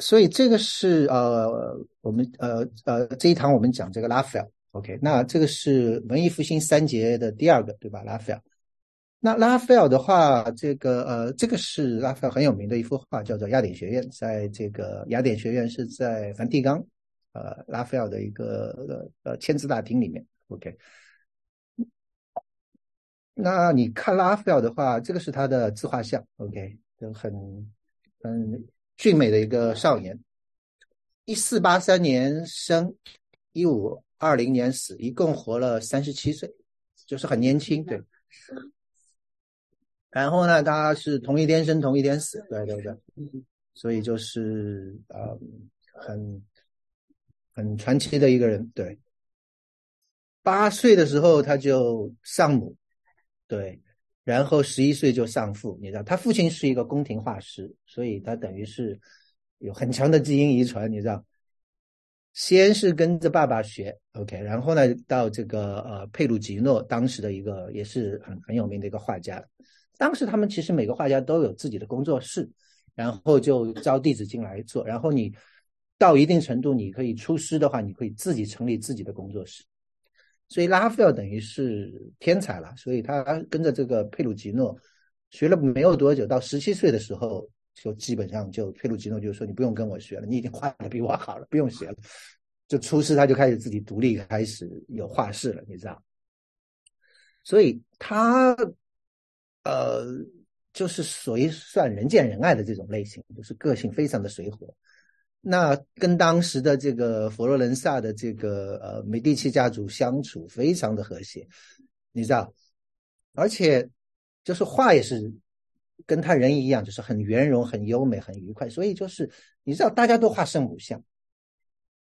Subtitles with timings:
[0.00, 8.02] 所以这个是呃，我们呃呃这一堂我们讲这个拉斐尔，OK，那这个是文艺复兴三杰的第二个，对吧？
[8.02, 8.42] 拉斐尔。
[9.22, 14.02] 那拉斐尔的话，这个呃，这个是拉斐尔很有名的一幅画，叫做《雅典学院》。
[14.18, 16.82] 在这个雅典学院是在梵蒂冈，
[17.34, 18.74] 呃，拉斐尔的一个
[19.24, 20.24] 呃呃签字大厅里面。
[20.48, 20.74] OK，
[23.34, 27.30] 那你看拉斐尔的话，这个是他的自画像，OK，就很
[28.22, 28.66] 很
[29.00, 30.20] 俊美的一个少年。
[31.24, 32.94] 一四八三年生，
[33.52, 36.54] 一五二零年死，一共活了三十七岁，
[37.06, 38.02] 就是很年轻，对。
[40.10, 42.94] 然后呢，他是同一天生，同一天死，对对对，
[43.72, 45.38] 所以就是呃，
[45.94, 46.44] 很
[47.54, 48.98] 很传奇的一个人，对。
[50.42, 52.76] 八岁的时候他就丧母，
[53.46, 53.80] 对，
[54.30, 58.96] 然后十一岁就丧父，你知道，他父亲是一个宫廷画师，所以他等于是
[59.58, 61.24] 有很强的基因遗传，你知道。
[62.32, 69.44] 先是跟着爸爸学，OK，然后呢，到这个呃佩鲁吉诺，当时的一个也是很很有名的一个画家。
[69.98, 72.48] 当时他们其实每个画家都有自己的工作室，
[72.94, 74.86] 然后就招弟子进来做。
[74.86, 75.34] 然后你
[75.98, 79.64] 到一定程度，你可以出师的话，你可以自己成立自己的工作室。
[80.50, 84.76] 所以拉斐尔等于是天才了，所以他跟着这个佩鲁吉诺
[85.30, 91.96] 学了没有多久，到十七岁的时候，就基本上就佩鲁吉诺就说：“你不用跟我学了，你已经画的比我好了，不用学了。”
[92.68, 96.04] 就出师，他就开始自己独立，开始有画室了，你知道？
[97.42, 98.54] 所以他。
[99.62, 100.06] 呃，
[100.72, 104.66] 就是属于算人见人爱的这种类型，就是个性非常的随和。
[105.40, 111.48] 那跟当时的这个佛罗伦萨的这个呃美第奇家族相处非常的和谐，
[112.12, 112.52] 你知道？
[113.32, 113.88] 而且
[114.44, 115.32] 就是画也是
[116.04, 118.68] 跟他人一样，就是很圆融、很优美、很愉快。
[118.68, 119.30] 所以就是
[119.64, 121.02] 你知道，大家都画圣母像。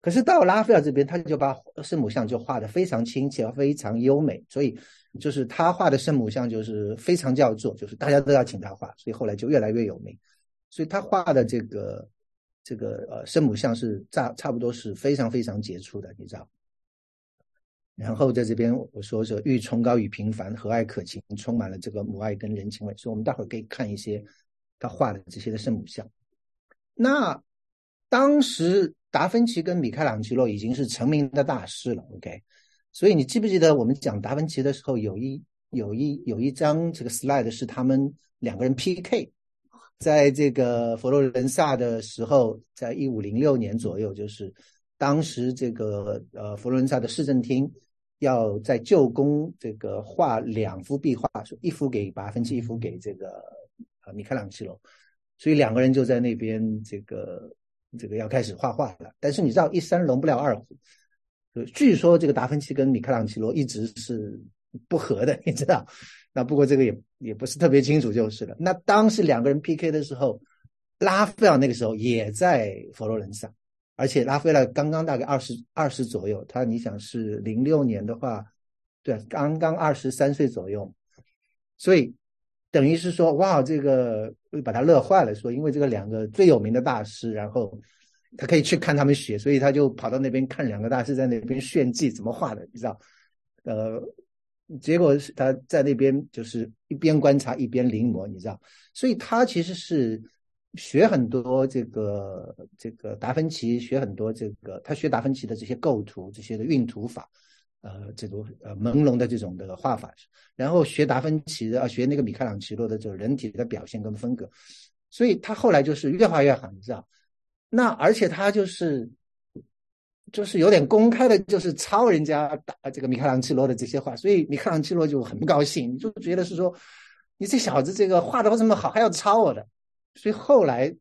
[0.01, 4.75] 可是到拉斐尔这边，他就把圣母像就画的非常亲切，非常优美，所以
[5.19, 10.17] 就是他画的圣母像就是非常叫座，就是大家都要请他画，所以后来就越来越有名。
[10.71, 12.09] 所以他画的这个
[12.63, 16.47] 这个呃圣母像是差差不多是非常非常杰出的，你知道。
[17.95, 22.93] 然后在这边我说说欲崇高与平凡，和蔼可亲，充满了这个母爱跟人情味。
[22.97, 24.23] 所以我们待会儿可以看一些
[24.79, 26.09] 他画的这些的圣母像。
[26.93, 27.41] 那
[28.09, 28.93] 当时。
[29.13, 32.41] 达芬奇跟米开朗基罗已经是成名的大师了，OK，
[32.93, 39.29] 所以你记不记得我们讲达芬奇的时候，有一有一有一张这个 slide 是他们两个人 PK，
[40.01, 44.53] 在这个佛罗伦萨的时候，在一五零六年左右，就是
[44.97, 47.71] 当时这个呃佛罗伦萨的市政厅
[48.19, 51.29] 要在旧宫这个画两幅壁画，
[51.61, 53.27] 一幅给达芬奇，一幅给这个
[54.05, 54.77] 呃米开朗基罗，
[55.37, 57.49] 所以两个人就在那边这个。
[57.99, 60.65] 这个要开始画画了，但是你知道一山容不了二虎，
[61.75, 64.39] 据说这个达芬奇跟米开朗基罗一直是
[64.87, 65.85] 不和的， 你知道？
[66.33, 68.55] 那不过这个也也不是特别清楚就是了。
[68.59, 70.41] 那当时两个人 PK 的时候，
[70.99, 73.51] 拉斐尔那个时候也在佛罗伦萨，
[73.95, 78.45] 而且拉斐尔刚刚大概二十二十左右，他你想是零六年的话，
[79.03, 80.93] 对，刚刚二十三岁左右，
[81.77, 82.13] 所以。
[82.73, 84.33] 等于是说，哇，这个
[84.63, 85.35] 把他乐坏了。
[85.35, 87.77] 说，因为这个两个最有名的大师，然后
[88.37, 92.97] 他可以去看他们学，所以他就跑到那边看两个大师在那边炫技怎么画的，你知道？
[93.65, 94.01] 呃，
[94.79, 98.59] 结果是他在那边就是一边观察一边临摹，你知道？
[98.93, 100.21] 所以他其实是
[100.75, 107.29] 学很多这个这个达芬奇，学很多这个他学达芬奇的这些构图、这些的运图法。
[107.83, 110.13] 呃，这种呃朦胧的这种的画法，
[110.55, 114.47] 然后学达芬奇的啊，学那个米开朗基罗的这种人体的表现跟风格，
[115.09, 117.07] 所以他后来就是越画越好，你知道？
[117.71, 119.09] 那而且他就是
[120.31, 126.73] 就是有点公开的，就是抄人家打这个米开朗基罗的这些画，所以米开朗基罗就很不高兴，就觉得是说
[127.37, 129.67] 你这小子这个画的不这么好，还要抄我的。
[130.15, 130.95] 所以后来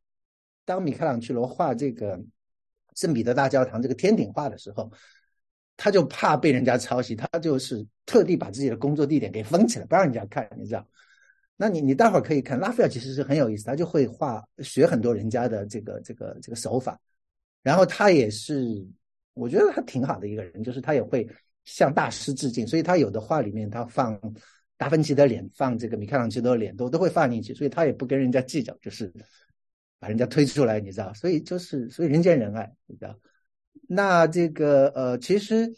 [0.64, 2.20] 当米开朗基罗画这个
[2.94, 4.90] 圣彼得大教堂这个天顶画的时候。
[5.82, 10.86] 他就怕被人家抄袭，他就是特地把自己的工作地点给封起来，不让人家看，你知道？
[11.56, 17.00] 那你你待会儿可以看，拉斐尔其实是很有意思，他就会画学很多人家的这个这个这个手法，
[17.62, 18.86] 然后他也是，
[19.34, 21.26] 我觉得他挺好的一个人，就是他也会
[21.64, 24.20] 向大师致敬，所以他有的画里面他放
[24.76, 29.12] 达芬奇的脸，放这个米开朗基罗的脸都都会放进去，所以他也不跟人家计较，就是
[29.98, 31.12] 把人家推出来，你知道？
[31.14, 33.18] 所以就是所以人见人爱，你知道？
[33.86, 35.72] 那这个呃，其实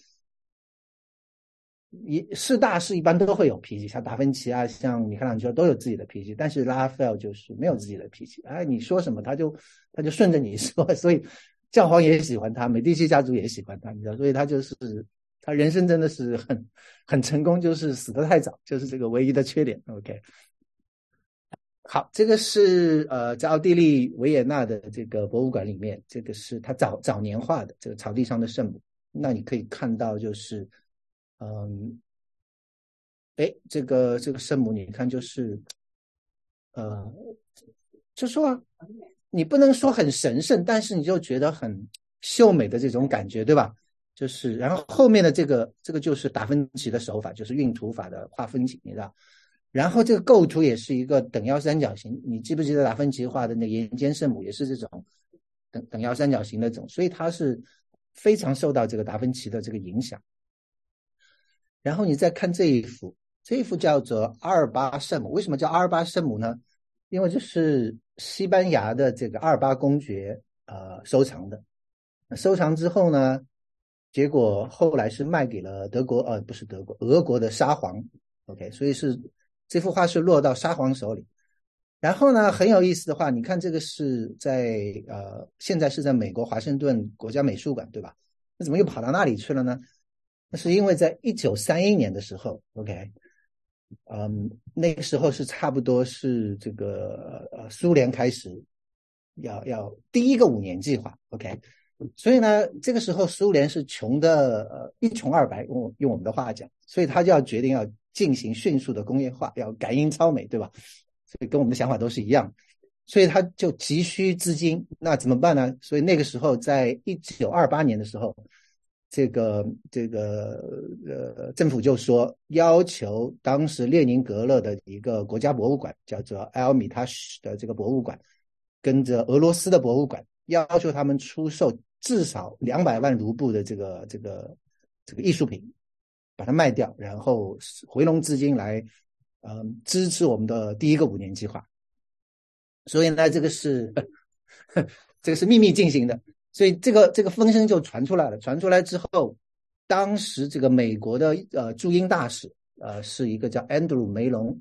[1.91, 8.41] 一是大师一般都会有脾气，像达芬奇啊，像米开朗基罗都有自己的脾气，但是拉斐尔就是没有自己的脾气。
[8.43, 9.55] 哎，你说什么他就
[9.93, 11.23] 他就顺着你说， 所以
[11.73, 14.77] 教皇也喜欢他，美第奇家族也喜欢他，你知道，所以他就是
[15.41, 16.69] 他人生真的是很
[17.05, 19.83] 很成功，就是死得太早，就是这个唯一的缺点。
[19.87, 20.21] OK，
[21.83, 28.81] 好，这个是呃在奥地利维也纳的这个博物馆里面，这个是他早早年画的这个草地上的圣母，
[29.11, 30.69] 那你可以看到就是。
[31.45, 32.01] 嗯，
[33.35, 35.61] 哎，这个这个圣母，你看就是，
[36.75, 37.13] 呃，
[38.15, 38.63] 就说啊
[39.35, 41.89] 你不能说很神圣，但是你就觉得很
[42.21, 43.73] 秀美的这种感觉，对吧？
[44.15, 49.13] 就是，然后后面的这个这个就是达芬奇的手法，就是晕涂法的画风景，你知道？
[49.71, 55.05] 然后这个构图也是一个等腰三角形，你记不记得达芬奇画的那个岩间圣母也是这种
[55.71, 57.59] 等等腰三角形的这种，所以它是
[58.13, 60.21] 非常受到这个达芬奇的这个影响。
[61.83, 65.33] 然后你再看这一幅，这一幅叫做阿尔巴圣母。
[65.33, 66.55] 为什么叫阿尔巴圣母呢？
[67.09, 71.63] 因为这是西班牙的这个阿尔巴公爵呃收藏的。
[72.37, 73.41] 收藏之后呢，
[74.13, 78.03] 结果后来是卖给了德国，呃，不是德国，俄国的沙皇。
[78.47, 79.21] OK，所以是
[79.69, 81.25] 这幅画是落到沙皇手里。
[82.01, 88.17] 然后呢，很有意思的话，你看这个是在呃，现在是在美国华盛顿国家美术馆，对吧？
[88.57, 89.79] 那怎么又跑到那里去了呢？
[90.49, 93.11] 那是因为在一九三一年的时候，OK，
[94.05, 98.63] 嗯，那个时候是差不多是这个呃苏联开始
[99.37, 101.59] 要要第一个五年计划，OK，
[102.17, 110.71] 所以呢，这个时候苏联是穷的呃一穷二白，用用我们的话讲，所以他就要决定要进行迅速的工业化，要赶英超美，对吧？
[111.27, 112.53] 所以跟我们的想法都是一样，
[113.07, 115.75] 所以他就急需资金，那怎么办呢？
[115.81, 118.37] 所以那个时候，在一九二八年的时候。
[119.13, 120.59] 这个这个
[121.07, 128.19] 呃，政府就说要求当时列宁格勒的一个国家博物馆，叫做埃尔米塔什的这个博物馆，
[128.81, 131.71] 跟着俄罗斯的博物馆，要求他们出售
[132.01, 134.57] 至少两百万卢布的这个这个
[135.05, 135.63] 这个艺术品，
[136.35, 138.83] 把它卖掉，然后回笼资金来，
[139.43, 141.63] 嗯，支持我们的第一个五年计划。
[142.87, 143.93] 所以呢，这个是
[145.21, 146.19] 这个是秘密进行的。
[146.53, 149.35] 所以这个这个风声就传出来了，传出来之后，
[149.87, 154.61] 当时这个美国的呃驻英大使呃是一个叫 Andrew 梅隆，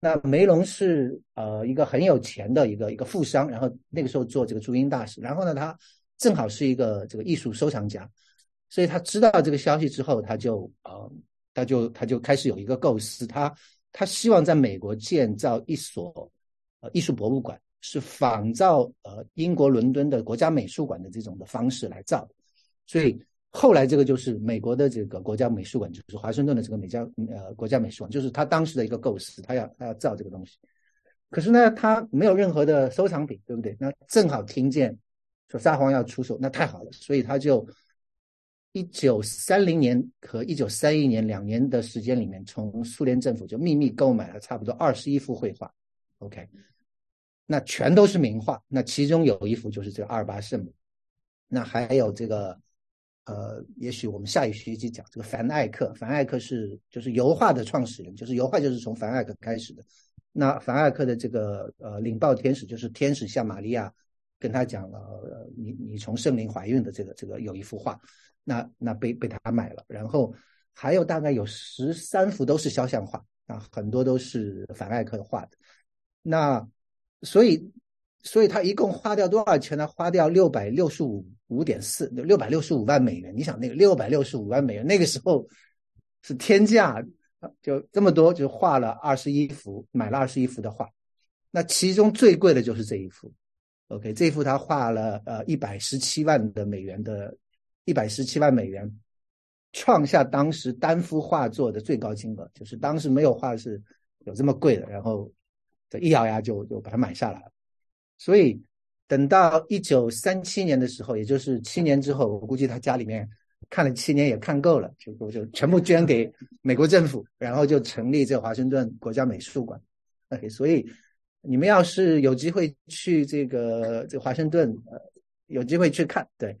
[0.00, 5.78] 那梅隆是呃一个很有钱的一个一个富商，然后那个时候做这个驻英大使，然后呢他
[6.18, 8.10] 正好是一个这个艺术收藏家，
[8.68, 11.12] 所以他知道这个消息之后，他就呃
[11.54, 13.54] 他就他就开始有一个构思，他
[13.92, 16.28] 他希望在美国建造一所
[16.80, 17.56] 呃艺术博物馆。
[17.86, 22.26] 是仿照呃英国伦敦的国家美术馆的这种的方式来造，
[22.86, 23.20] 所以
[23.50, 30.56] 后来这个就是美国的这个国家美术馆，就是华盛顿的这个美家呃国家美术馆，就是他当时的一个构思，他要他要造这个东西。
[31.28, 33.76] 可是呢，他没有任何的收藏品，对不对？
[33.78, 34.96] 那正好听见
[35.50, 37.68] 说沙皇要出手，那太好了，所以他就
[38.72, 45.70] 一九三零年和一九三一年两年的时间里面，从苏联政府就秘密购买了差不多二十一幅绘画。
[46.20, 46.48] OK。
[47.46, 50.72] 那全都是名画，那其中有一幅就是这个阿尔巴圣母，
[51.46, 52.58] 那还有这个，
[53.26, 59.84] 呃，也许我们下一学期讲这个凡艾克，凡艾克是就是油画的创始人，就是油画就是从凡艾克开始的。
[60.32, 63.92] 那凡艾克的这个呃领报天使就是天使向玛利亚
[64.38, 68.00] 跟他讲了，你你从圣灵怀孕的这个这个有一幅画，
[68.42, 70.34] 那那被被他买了，然后
[70.72, 75.50] 还有大概有十三幅都是肖像画啊，很多都是凡艾克画的，
[76.22, 76.66] 那。
[77.24, 77.72] 所以，
[78.22, 79.86] 所以他一共花掉多少钱呢？
[79.86, 83.34] 花掉六百六十五五点四六百六十五万美元。
[83.34, 85.46] 你想，那个六百六十五万美元，那个时候
[86.22, 87.02] 是天价，
[87.62, 90.88] 就这么多，就画了二十一幅，买了二十一幅的画。
[91.50, 93.32] 那其中最贵的就是这一幅。
[93.88, 97.34] OK，这一幅他画了呃一百十七万的美元的，
[97.86, 98.90] 一百十七万美元，
[99.72, 103.82] 创下当时单幅画作的最高金额，就是当时没有画是
[104.26, 104.86] 有这么贵的。
[104.88, 105.30] 然后。
[105.98, 107.52] 一咬牙就就把它买下来了，
[108.18, 108.60] 所以
[109.06, 113.28] 等到一九三七年的时候，也就是七年之后，我估计他家里面
[113.68, 116.32] 看了七年也看够了，就就全部捐给
[116.62, 119.80] 美国政府，然后就成立这华盛顿国家美术馆。
[120.30, 120.84] OK，所以
[121.42, 124.98] 你们要是有机会去这个这华盛顿，呃，
[125.46, 126.56] 有机会去看，对，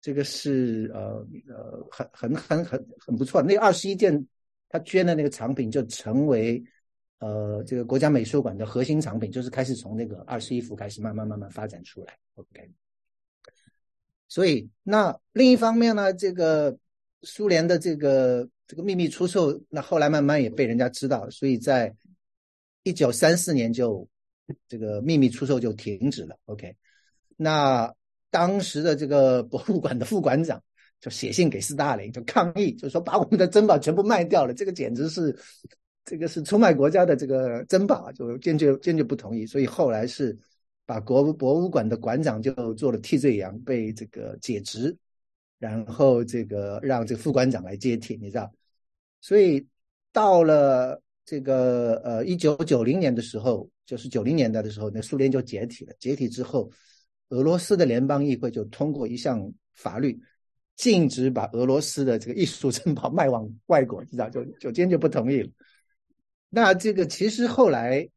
[0.00, 3.42] 这个是呃呃很很很很很不错。
[3.42, 4.26] 那二十一件
[4.68, 6.62] 他捐的那个藏品就成为。
[7.18, 12.18] 呃，这个国家美术馆的核心藏品就是开始从那个二十一幅开始慢慢慢慢发展出来。
[12.34, 12.70] OK，
[14.28, 16.76] 所以那另一方面呢，这个
[17.22, 21.94] 苏联的这个这个秘密出售，那后来慢慢也被人家知道，所以在
[22.82, 24.06] 一九三四年就
[24.68, 26.38] 这个秘密出售就停止了。
[26.44, 26.76] OK，
[27.36, 27.90] 那
[28.30, 30.62] 当时的这个博物馆的副馆长
[31.00, 35.34] 就写信给斯大林，就抗议，就说把我们的珍宝全部卖掉了，这个简直是
[36.06, 39.44] 这个是出卖国家的这个珍宝，就坚决坚决不同意。
[39.44, 40.34] 所以后来是
[40.86, 44.96] 把国博物馆的馆长就做了替罪羊，被这个解职。
[45.58, 48.52] 然后这个让这个副馆长来接替，你知道，
[49.22, 49.66] 所以
[50.12, 55.94] 到了这个呃一九九零年的时候，就是九零年代的时候，那苏联就解体了。
[55.98, 56.70] 解体之后，
[57.30, 60.20] 俄罗斯的联邦议会就通过一项法律，
[60.76, 65.48] 禁止把俄罗斯的这个艺术珍宝 卖往外国，知道就就坚决不同意了。
[66.56, 68.08] 那这个其实后来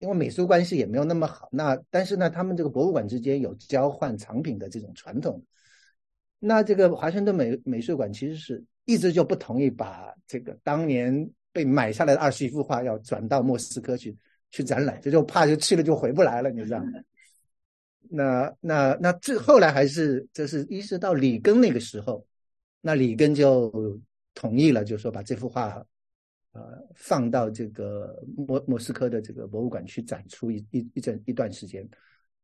[0.00, 5.40] 因为美苏关系也没有那么好，那但是呢，他们这个博物馆之间有交换藏品的这种传统。
[6.40, 14.16] 那这个华盛顿美美术馆其实是一直就不同意把这个当年被买下来的二十一幅画要转到莫斯科去
[14.50, 16.86] 去展览，这就怕就去了就回不来了，你知道吗？
[18.10, 22.26] 那那那最后来还是这是一直到里根那个时候，
[22.80, 24.00] 那里根就
[24.34, 25.86] 同意了，就说把这幅画
[26.52, 31.88] 呃放到这个莫莫斯科的这个博物馆去展出一一一阵一段时间。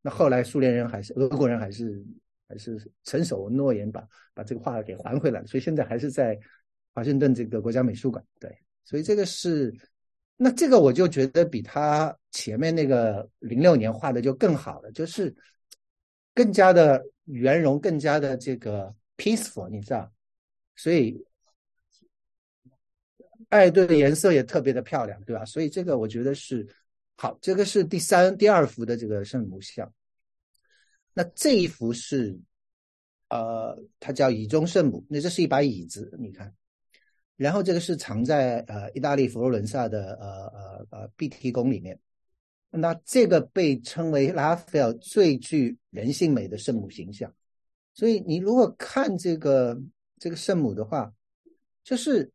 [0.02, 2.04] 那后来苏联人还是俄国人还是。
[2.50, 6.34] 还是承守诺言，把把这个画给还回来所以现在还是在
[6.94, 8.24] 华盛顿这个国家美术馆。
[8.40, 8.50] 对，
[8.86, 9.70] 所以这个是，
[10.34, 15.36] 那这个我就觉得比他前面那个零六年画的就更好了，就是
[16.32, 20.10] 更加的圆融，更加的这个 peaceful，你知道？
[20.74, 21.22] 所以，
[23.48, 25.44] 哎，对，颜色也特别的漂亮，对吧？
[25.44, 26.66] 所以这个我觉得是
[27.16, 27.38] 好。
[27.40, 29.90] 这个是第三、第二幅的这个圣母像。
[31.14, 32.38] 那这一幅是，
[33.30, 35.04] 呃，它叫椅中圣母。
[35.08, 36.54] 那这是一把椅子，你看。
[37.36, 41.98] 然后这个是藏在呃意大利佛罗伦萨的呃呃呃碧提宫里面。
[42.70, 47.32] 那这个被称为拉斐尔最具人性美的圣母形象。
[47.94, 49.80] 所以你如果看这个
[50.18, 51.12] 这个圣母的话，
[51.82, 52.30] 就是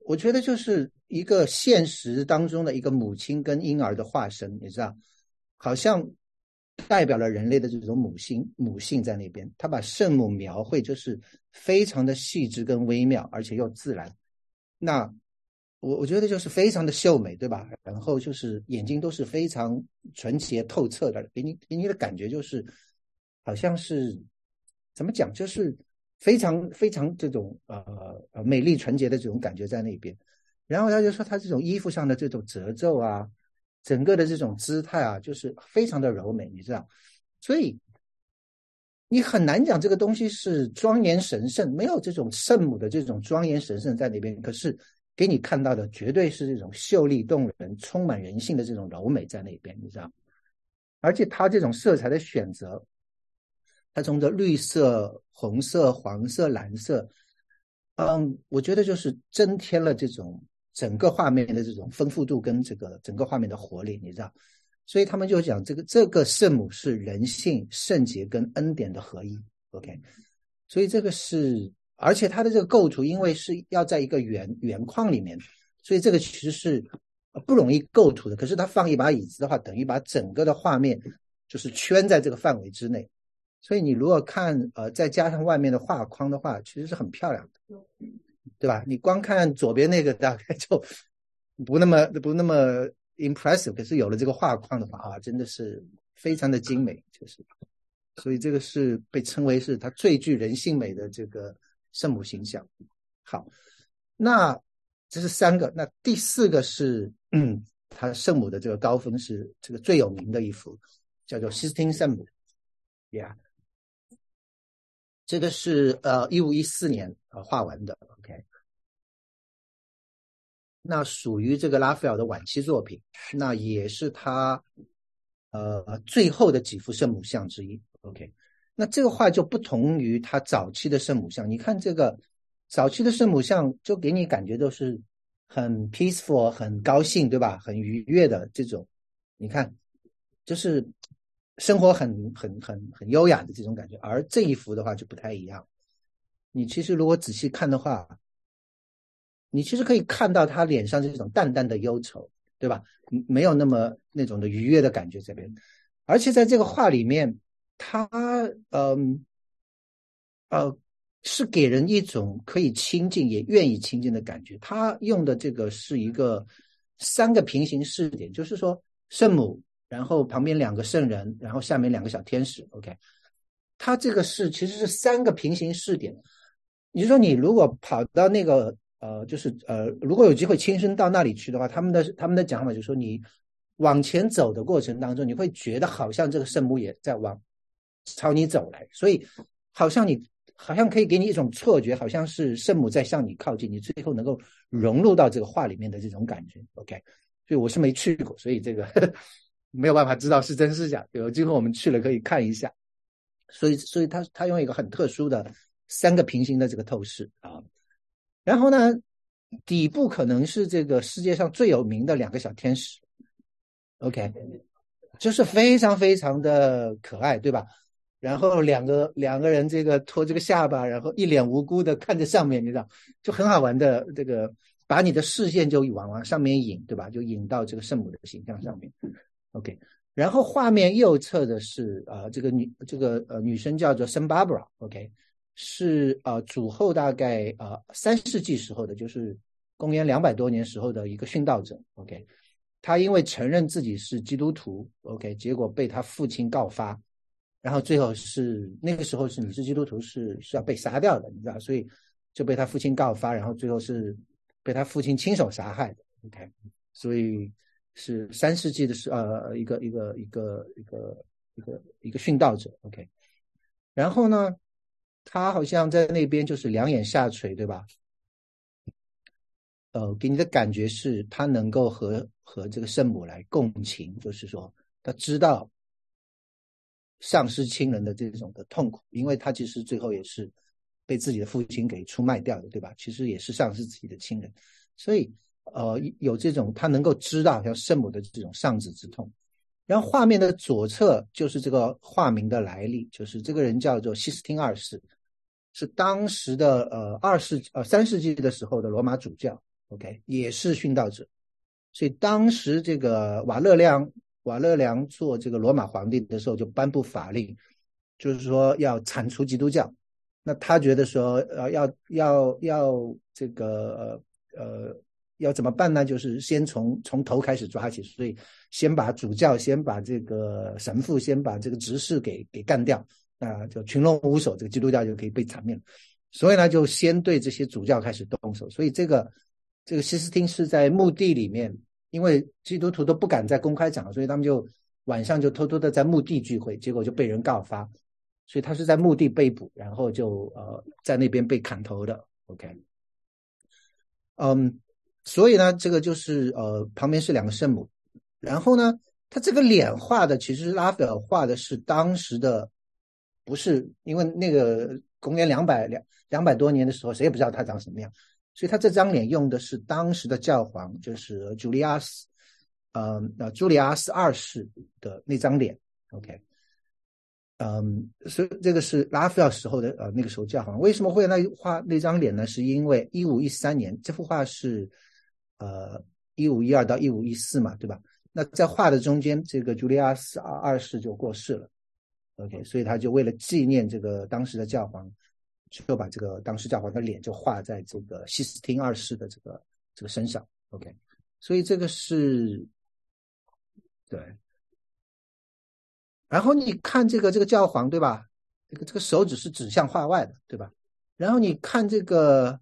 [0.00, 4.96] 我觉得就是一个现实当中的一个母亲跟婴儿的化身，你知道，
[5.56, 6.08] 好像。
[6.88, 11.18] 代表了人类的这种母性，母性在那边，他把圣母描绘就是
[11.52, 14.12] 非常的细致跟微妙，而且又自然。
[14.76, 15.02] 那
[15.78, 17.70] 我我觉得就是非常的秀美，对吧？
[17.84, 19.80] 然后就是眼睛都是非常
[20.14, 22.62] 纯洁透彻的，给你给你的感觉就是
[23.44, 24.20] 好像是
[24.94, 25.74] 怎么讲，就是
[26.24, 30.16] 非常非常这种呃呃美丽纯洁的这种感觉在那边。
[30.66, 33.28] 然后他就说他这种衣服上的这种褶皱啊。
[33.86, 36.88] 整个的这种姿态啊，就是非常的柔美，你知道，
[37.38, 37.78] 所以
[39.08, 44.40] 你很难讲这个东西是庄严神圣，没有这种圣母的这种庄严神圣在那边。
[44.40, 44.74] 可是
[45.14, 50.10] 给你看到的绝对是这种秀丽动人、充满人性的这种柔美在那边，你知道。
[51.02, 52.82] 而且它这种色彩的选择，
[53.94, 57.08] 它从这绿色、红色、黄色、蓝色，
[57.94, 60.44] 嗯，我觉得就是增添了这种。
[60.76, 64.28] 整个画面的这种丰富度跟这个整个画面的活力，你知道，
[64.86, 69.38] 所以他们就讲这个这个圣母是人性、圣洁跟恩典的合一。
[69.70, 69.96] OK，
[70.66, 75.38] 所以这个是，而且它的这个构图，因为是要在一个圆圆框里面，
[75.80, 76.84] 所以这个其实是
[77.46, 78.34] 不容易构图的。
[78.34, 81.00] 可是它放一把椅子的话，等于把整个的画面
[81.46, 83.08] 就是圈在这个范围之内。
[83.64, 87.80] 所以你如果看呃，再加上外面的画框的话，其实是很漂亮的。
[88.58, 88.84] 对吧？
[88.86, 90.82] 你光看左边那个大概就
[91.64, 95.82] 不那么不那么 impressive，可是有了这个画框的话啊，真的是
[96.14, 97.42] 非常的精美，就是。
[98.16, 101.56] 所以这个是被称为是它最具人性美的这个
[101.92, 102.66] 圣母形象。
[103.22, 103.48] 好，
[104.14, 104.58] 那
[105.08, 110.78] 这是三个，那第四个是嗯，它圣母的这个高峰是这个最有名的一幅，
[111.26, 112.26] 叫做西斯汀圣母
[113.10, 113.34] ，Yeah。
[115.26, 118.44] 这个是呃一五一四年呃画完的，OK，
[120.82, 123.00] 那属于这个拉斐尔的晚期作品，
[123.32, 124.62] 那也是他
[125.50, 128.30] 呃最后的几幅圣母像之一，OK，
[128.74, 132.14] 那这个画就不同于他早期的圣母像，你看这个
[132.68, 135.00] 早期的圣母像就给你感觉都是
[135.46, 138.86] 很 peaceful 很高兴对吧，很愉悦的这种，
[139.38, 139.74] 你看
[140.44, 140.86] 就是。
[141.58, 145.66] 生活很很很很优雅的这种感觉，而这一幅的话就不太一样。
[146.52, 148.08] 你其实如果仔细看的话，
[149.50, 152.82] 你其实可以看到他脸上这种淡淡的忧愁，对吧？
[153.28, 155.52] 没有那么那种的愉悦的感觉这边。
[156.06, 157.38] 而且在这个画里面，
[157.78, 158.08] 他
[158.70, 159.24] 嗯
[160.48, 160.76] 呃
[161.22, 164.58] 是给人一种可以亲近也愿意亲近的感觉。
[164.58, 166.46] 他用的这个是一个
[166.98, 169.60] 三个平行视点，就是说圣母，
[169.94, 172.66] 然后旁边两个圣人，然后下面两个小天使。
[172.70, 172.92] OK，
[173.78, 176.12] 他这个是其实是三个平行视点。
[176.90, 183.20] 你说你如果跑到那个呃，就是呃，如果有机会亲身到那里去的话，他们的他们的讲法就是说，你
[183.76, 187.40] 往前走的过程当中，你会觉得好像这个圣母也在往
[188.04, 189.24] 朝你走来，所以
[189.70, 190.20] 好像你。
[190.56, 196.62] 好像可以给你一种错觉，好像是圣母在向你靠近，你最后能够融入到这个画里面的这种感觉。
[196.74, 196.94] OK，
[197.48, 198.86] 所以我是没去过，所以这个
[199.74, 201.06] 没有办法知道是真是假。
[201.12, 202.72] 有机会我们去了可以看一下。
[203.50, 205.52] 所以，所以他他用一个很特殊的
[205.86, 207.62] 三个平行的这个透视啊，
[208.42, 208.92] 然后呢，
[209.66, 212.98] 底部可能是这个世界上最有名的两个小天使。
[213.98, 214.32] OK，
[215.20, 217.64] 就是非常非常的可爱，对吧？
[218.18, 222.88] 然后两个两个人这个托这个下巴，然后一脸无辜的看着上面，你知道，
[223.22, 224.52] 就很好玩的这个，
[224.86, 227.08] 把你的视线就往往上面引，对吧？
[227.10, 228.90] 就引到这个圣母的形象上面。
[229.54, 229.78] OK，
[230.14, 235.10] 然后画面右侧的是啊，这个女这个呃女生叫做圣巴 r a OK，
[235.54, 239.36] 是呃主后大概啊三世纪时候的，就是
[239.76, 241.80] 公元两百多年时候的一个殉道者。
[241.94, 242.26] OK，
[242.82, 247.00] 他因为承认自己是基督徒，OK，结果被他父亲告发。
[247.62, 251.88] 然后最后是那个时候是你是基督徒是是要被杀掉的，你知道，所以
[252.34, 254.14] 就被他父亲告发，然后最后是
[254.62, 256.04] 被他父亲亲手杀害的。
[256.26, 256.50] OK，
[256.92, 257.50] 所以
[257.94, 261.24] 是三世纪的是呃一个一个一个一个
[261.54, 262.76] 一个一个殉道者。
[262.82, 263.08] OK，
[263.94, 264.54] 然后呢，
[265.24, 267.86] 他好像在那边就是两眼下垂，对吧？
[269.92, 274.72] 呃，给你的感觉是他能够和和这个圣母来共情，就是说
[275.02, 275.68] 他知道。
[277.20, 280.50] 丧失亲人的这种的痛苦，因为他其实最后也是
[281.06, 282.92] 被自己的父亲给出卖掉的，对吧？
[282.98, 284.52] 其实也是丧失自己的亲人，
[284.94, 285.32] 所以
[285.72, 289.30] 呃有这种他能够知道像圣母的这种丧子之痛。
[289.86, 295.00] 然后画面的左侧就是这个化名的来历，就是这个人叫做西斯汀二世，
[295.72, 301.26] 是当时的呃二世呃三世纪的时候的罗马主教，OK，也是殉道者。
[301.92, 304.10] 所以当时这个瓦勒良。
[304.44, 307.56] 瓦勒良做这个罗马皇帝的时候，就颁布法令，
[308.18, 309.90] 就是说要铲除基督教。
[310.42, 314.20] 那他觉得说，呃，要要要这个
[314.54, 314.94] 呃，
[315.38, 316.04] 要怎么办呢？
[316.04, 318.36] 就是先从从头开始抓起，所以
[318.70, 323.04] 先把主教，先把这个神父，先把这个执事给给干掉，
[323.38, 325.80] 啊，就群龙无首，这个基督教就可以被铲灭了。
[326.30, 328.68] 所以呢，就先对这些主教开始动手。
[328.70, 329.30] 所以这个
[329.84, 331.76] 这个西斯汀是在墓地里面。
[332.10, 334.64] 因为基督徒都不敢在公开讲，所以他们就
[335.06, 337.82] 晚上就偷偷的在墓地聚会，结果就被人告发，
[338.46, 342.24] 所以他是在墓地被捕，然后就呃在那边被砍头的。
[342.46, 342.72] OK，
[344.36, 344.78] 嗯，
[345.24, 347.88] 所以呢，这个就是呃旁边是两个圣母，
[348.40, 348.92] 然后呢，
[349.30, 352.70] 他这个脸画的其实拉斐尔画的是当时的，
[353.44, 358.12] 不是因为那个公元两百两两百多年的时候，谁也不知道他长什么样。
[358.56, 362.26] 所以他这张脸用的是当时的教皇，就是朱利亚斯，
[362.92, 364.68] 呃，那，朱利亚斯二世
[365.00, 365.76] 的那张脸。
[366.12, 366.40] OK，
[367.56, 370.78] 嗯，所以这个是拉斐尔时候的呃那个时候教皇。
[370.78, 372.46] 为什么会那画那张脸呢？
[372.46, 374.88] 是因为一五一三年这幅画是
[375.64, 378.00] 呃一五一二到一五一四嘛，对吧？
[378.32, 381.70] 那在画的中间，这个朱利亚斯二二世就过世了。
[382.36, 385.10] OK，所以他就为了纪念这个当时的教皇。
[385.70, 389.60] 就把这个当时教皇的脸就画在这个西斯汀二世的这个
[389.92, 390.94] 这个身上，OK，
[391.40, 392.64] 所以这个是
[394.08, 394.20] 对。
[396.28, 398.24] 然后你看这个这个教皇对吧？
[398.70, 400.70] 这个这个手指是指向画外的对吧？
[401.16, 402.60] 然后你看这个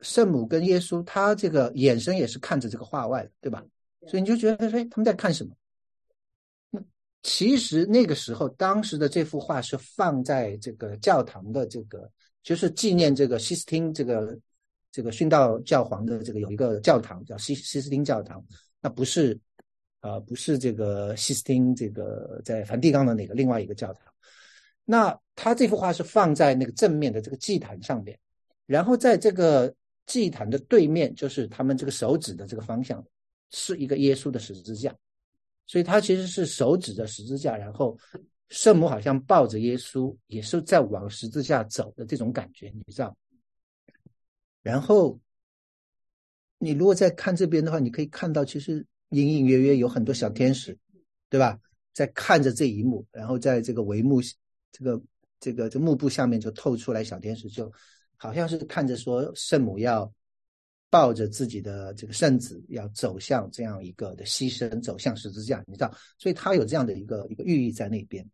[0.00, 3.64] 圣母跟耶稣，他这个眼神也是看着这个画外的对吧？
[4.06, 5.56] 所以你就觉得哎，他们在看什么？
[6.70, 6.80] 那
[7.22, 12.10] 其实那个时候，当时的这幅画是放在这个教堂的这个，
[12.42, 14.38] 就是纪念这个西斯汀这个
[14.92, 18.44] 这个殉道教皇的这个有一个教堂叫西西斯汀教堂，
[18.82, 19.40] 那不是，
[20.02, 24.02] 呃，不是这个西斯汀这个在梵蒂冈的那个另外一个教堂。
[24.84, 28.18] 那他这幅画是放在那个正面的这个祭坛上面，
[28.66, 29.74] 然后在这个
[30.06, 33.04] 祭坛的对面，就是他们这个手指的这个方向，
[33.50, 34.94] 是一个耶稣的十字架。
[35.66, 37.98] 所以他其实是手指着十字架，然后
[38.48, 43.16] 圣母好像抱着耶稣，也是在往十字架走的这种感觉，你知道？
[44.62, 45.18] 然后
[46.58, 50.76] 你如果再看这边的话，你可以看到其实隐隐约约有很多小天使，
[51.28, 51.58] 对吧？
[51.94, 54.20] 在看着这一幕，然后在这个帷幕
[54.72, 55.02] 这个
[55.38, 57.72] 这个这幕布下面就透出来小天使，就
[58.16, 60.10] 好像是看着说圣母要
[60.90, 68.28] 抱着自己的这个圣子要走向这样一个的牺牲，走向十字架，你知道，所以它有这样的一个一个寓意在那边。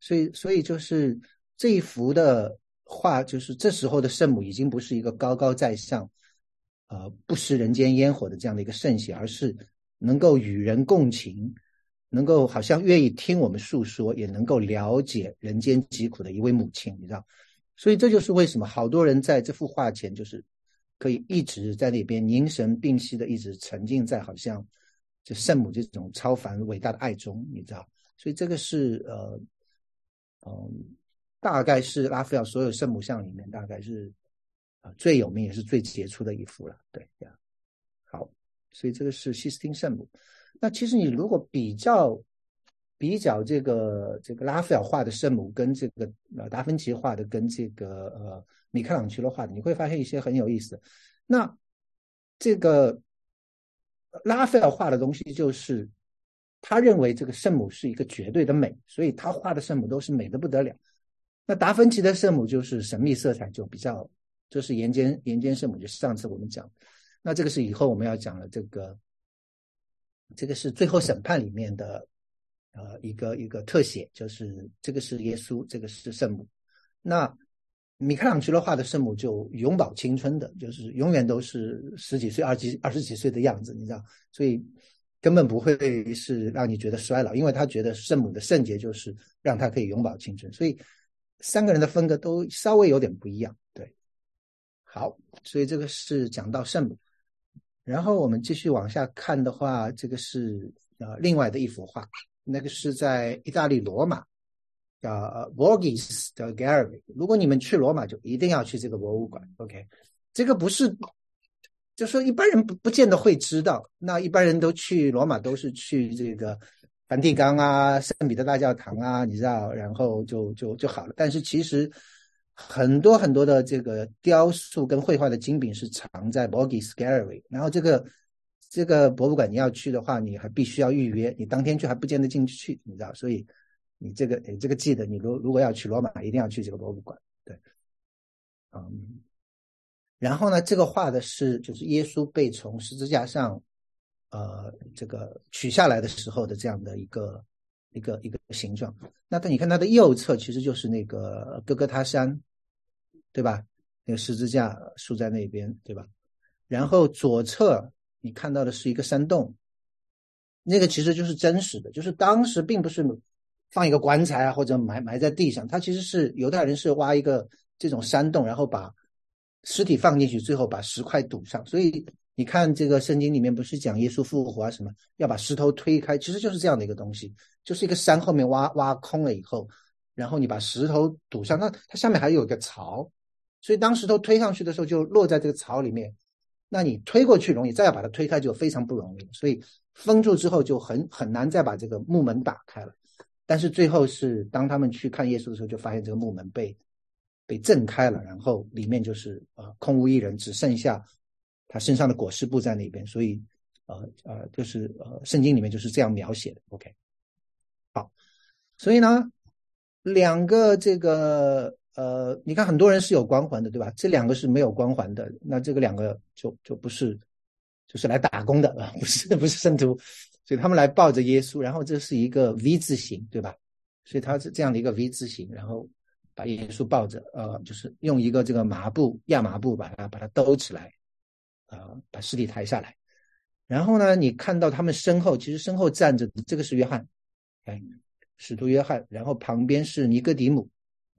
[0.00, 1.18] 所以，所以就是
[1.56, 6.10] 这一幅的画，就是这时候的圣母已经不是一个高高在上，
[6.88, 9.56] 呃，不食人间烟火的这样的一个圣贤，而是
[9.98, 11.54] 能够与人共情。
[12.12, 17.24] 能够好像愿意听我们诉说，也能够了解人间疾苦的一位母亲，你知道，
[17.80, 20.44] 所以这就是为什么好多人在这幅画前，就是
[20.98, 24.62] 可以一直在那边凝神屏息的，一直沉浸在好像
[25.24, 27.88] 就圣母这种超凡伟大的爱中，你知道，
[28.18, 29.40] 所以这个是呃，
[30.46, 30.70] 嗯，
[31.40, 34.12] 大概是拉斐尔所有圣母像里面，大概是
[34.82, 37.34] 啊最有名也是最杰出的一幅了，对呀。
[38.04, 38.30] 好，
[38.72, 40.06] 所以这个是西斯汀圣母。
[40.60, 42.20] 那其实你如果比较
[43.00, 50.78] 比较这个这个拉斐尔画的圣母跟这个呃达芬奇画的跟这个呃米开朗基罗画的，你会发现一些很有意思。
[51.24, 51.56] 那
[52.38, 53.00] 这个
[54.24, 55.88] 拉斐尔画的东西就是
[56.60, 60.76] 他认为这个圣母是一个绝对的美，所以他画的圣母都是美的不得了。
[61.46, 64.06] 那达芬奇的圣母就是神秘色彩就比较，
[64.50, 66.70] 就是岩间岩间圣母，就是上次我们讲，
[67.22, 68.94] 那这个是以后我们要讲的这个。
[70.36, 72.06] 这个是最后审判里面的，
[72.72, 76.46] 呃，一个一个特写，就是这个是耶稣，这个是圣母。
[77.02, 77.32] 那
[77.98, 84.02] 米开朗基罗画的圣母就永葆青春的，就是永远都是十几岁、二几、二十几岁的样子，你知道，
[84.32, 84.64] 所以
[85.20, 90.50] 根本不会是让你觉得衰老，因为他觉得圣母的圣洁就是让他可以永葆青春。
[90.52, 90.78] 所以
[91.40, 93.94] 三个人的风格都稍微有点不一样，对。
[94.82, 96.96] 好，所以这个是讲到圣母。
[97.84, 102.08] 然后我们继续往下看的话，这个是呃另外的一幅画，
[102.44, 104.22] 那个是在意大利罗马，
[105.00, 105.10] 叫
[105.56, 107.00] Borghese 的 Gallery。
[107.06, 109.42] 如果你们去罗马，就一定要去这个博物馆。
[109.56, 109.86] OK，
[110.32, 110.96] 这个不是，
[111.96, 113.88] 就说一般人不不见得会知道。
[113.98, 116.58] 那一般人都去罗马都是去这个
[117.08, 121.14] 梵蒂冈啊、圣彼得大教堂啊，你知道，然后就就就好了。
[121.16, 121.90] 但是其实。
[122.62, 128.04] 很多很多的这个雕塑跟绘画的精品是藏在 Borghese Gallery，然后这个
[128.70, 133.12] 这个博物馆你要去的话，你还必须要预约，你当天去还不见得进去，你知道？
[133.12, 133.46] 所以
[133.98, 137.18] 你这个你这个记得，你如如果要去罗马，一定要去这个博物馆。
[137.44, 137.54] 对，
[138.72, 139.20] 嗯，
[140.18, 143.60] 然后呢，这个画的是就是耶稣被从十字架上
[144.30, 147.44] 呃这个取下来的时候的这样的一个
[147.90, 148.96] 一个一个形状。
[149.28, 152.40] 那你看它的右侧其实就是那个哥哥他山。
[153.32, 153.62] 对吧？
[154.04, 156.04] 那个十字架竖在那边，对吧？
[156.66, 157.88] 然后左侧
[158.20, 159.54] 你看到的是一个山洞，
[160.62, 163.04] 那个其实就是真实的，就是当时并不是
[163.70, 168.92] 放一个棺材啊，或者埋埋在地上，它其实是犹太人是挖一个这种山洞，然后把
[169.64, 171.64] 尸体放进去，最后把石块堵上。
[171.64, 172.04] 所以
[172.34, 177.32] 你看这个圣经里面不是讲耶稣复活啊什么，要把石头推开，其实就是这样的一个东西，
[177.64, 179.68] 就是一个山后面挖挖空了以后，
[180.14, 183.10] 然后你把石头堵上，那它下面还有一个槽。
[183.62, 186.14] 所以当石头推上去的时候，就落在这个槽里面。
[186.72, 189.28] 那你推过去容易，再要把它推开就非常不容易。
[189.32, 189.60] 所以
[189.94, 192.94] 封住之后就很很难再把这个木门打开了。
[193.44, 196.74] 但是最后是当他们去看耶稣的时候，就发现这个木门被
[197.44, 201.04] 被震开了，然后里面就是呃空无一人，只剩下
[201.66, 203.04] 他身上的裹尸布在那边。
[203.04, 203.42] 所以
[203.86, 206.60] 呃呃就是呃圣经里面就是这样描写的。
[206.68, 206.94] OK，
[207.92, 208.12] 好，
[208.78, 209.28] 所以呢
[210.02, 211.76] 两个这个。
[211.96, 213.92] 呃，你看很多人是有光环的，对吧？
[213.96, 217.18] 这两个是没有光环的，那这个两个就就不是，
[217.88, 219.98] 就是来打工的啊， 不是不是圣徒，
[220.44, 223.54] 所以他们来抱着耶稣，然后这是一个 V 字形，对吧？
[224.04, 225.88] 所以他是这样的一个 V 字形，然后
[226.34, 230.92] 把耶稣抱着，呃，就是用一个这个麻布亚麻布把它把它兜起来，
[231.66, 232.96] 啊，把尸体抬下来，
[233.66, 237.06] 然后呢，你看到他们身后，其实身后站着的这个是约翰，
[237.64, 237.82] 哎，
[238.36, 240.68] 使徒约翰，然后旁边是尼哥底母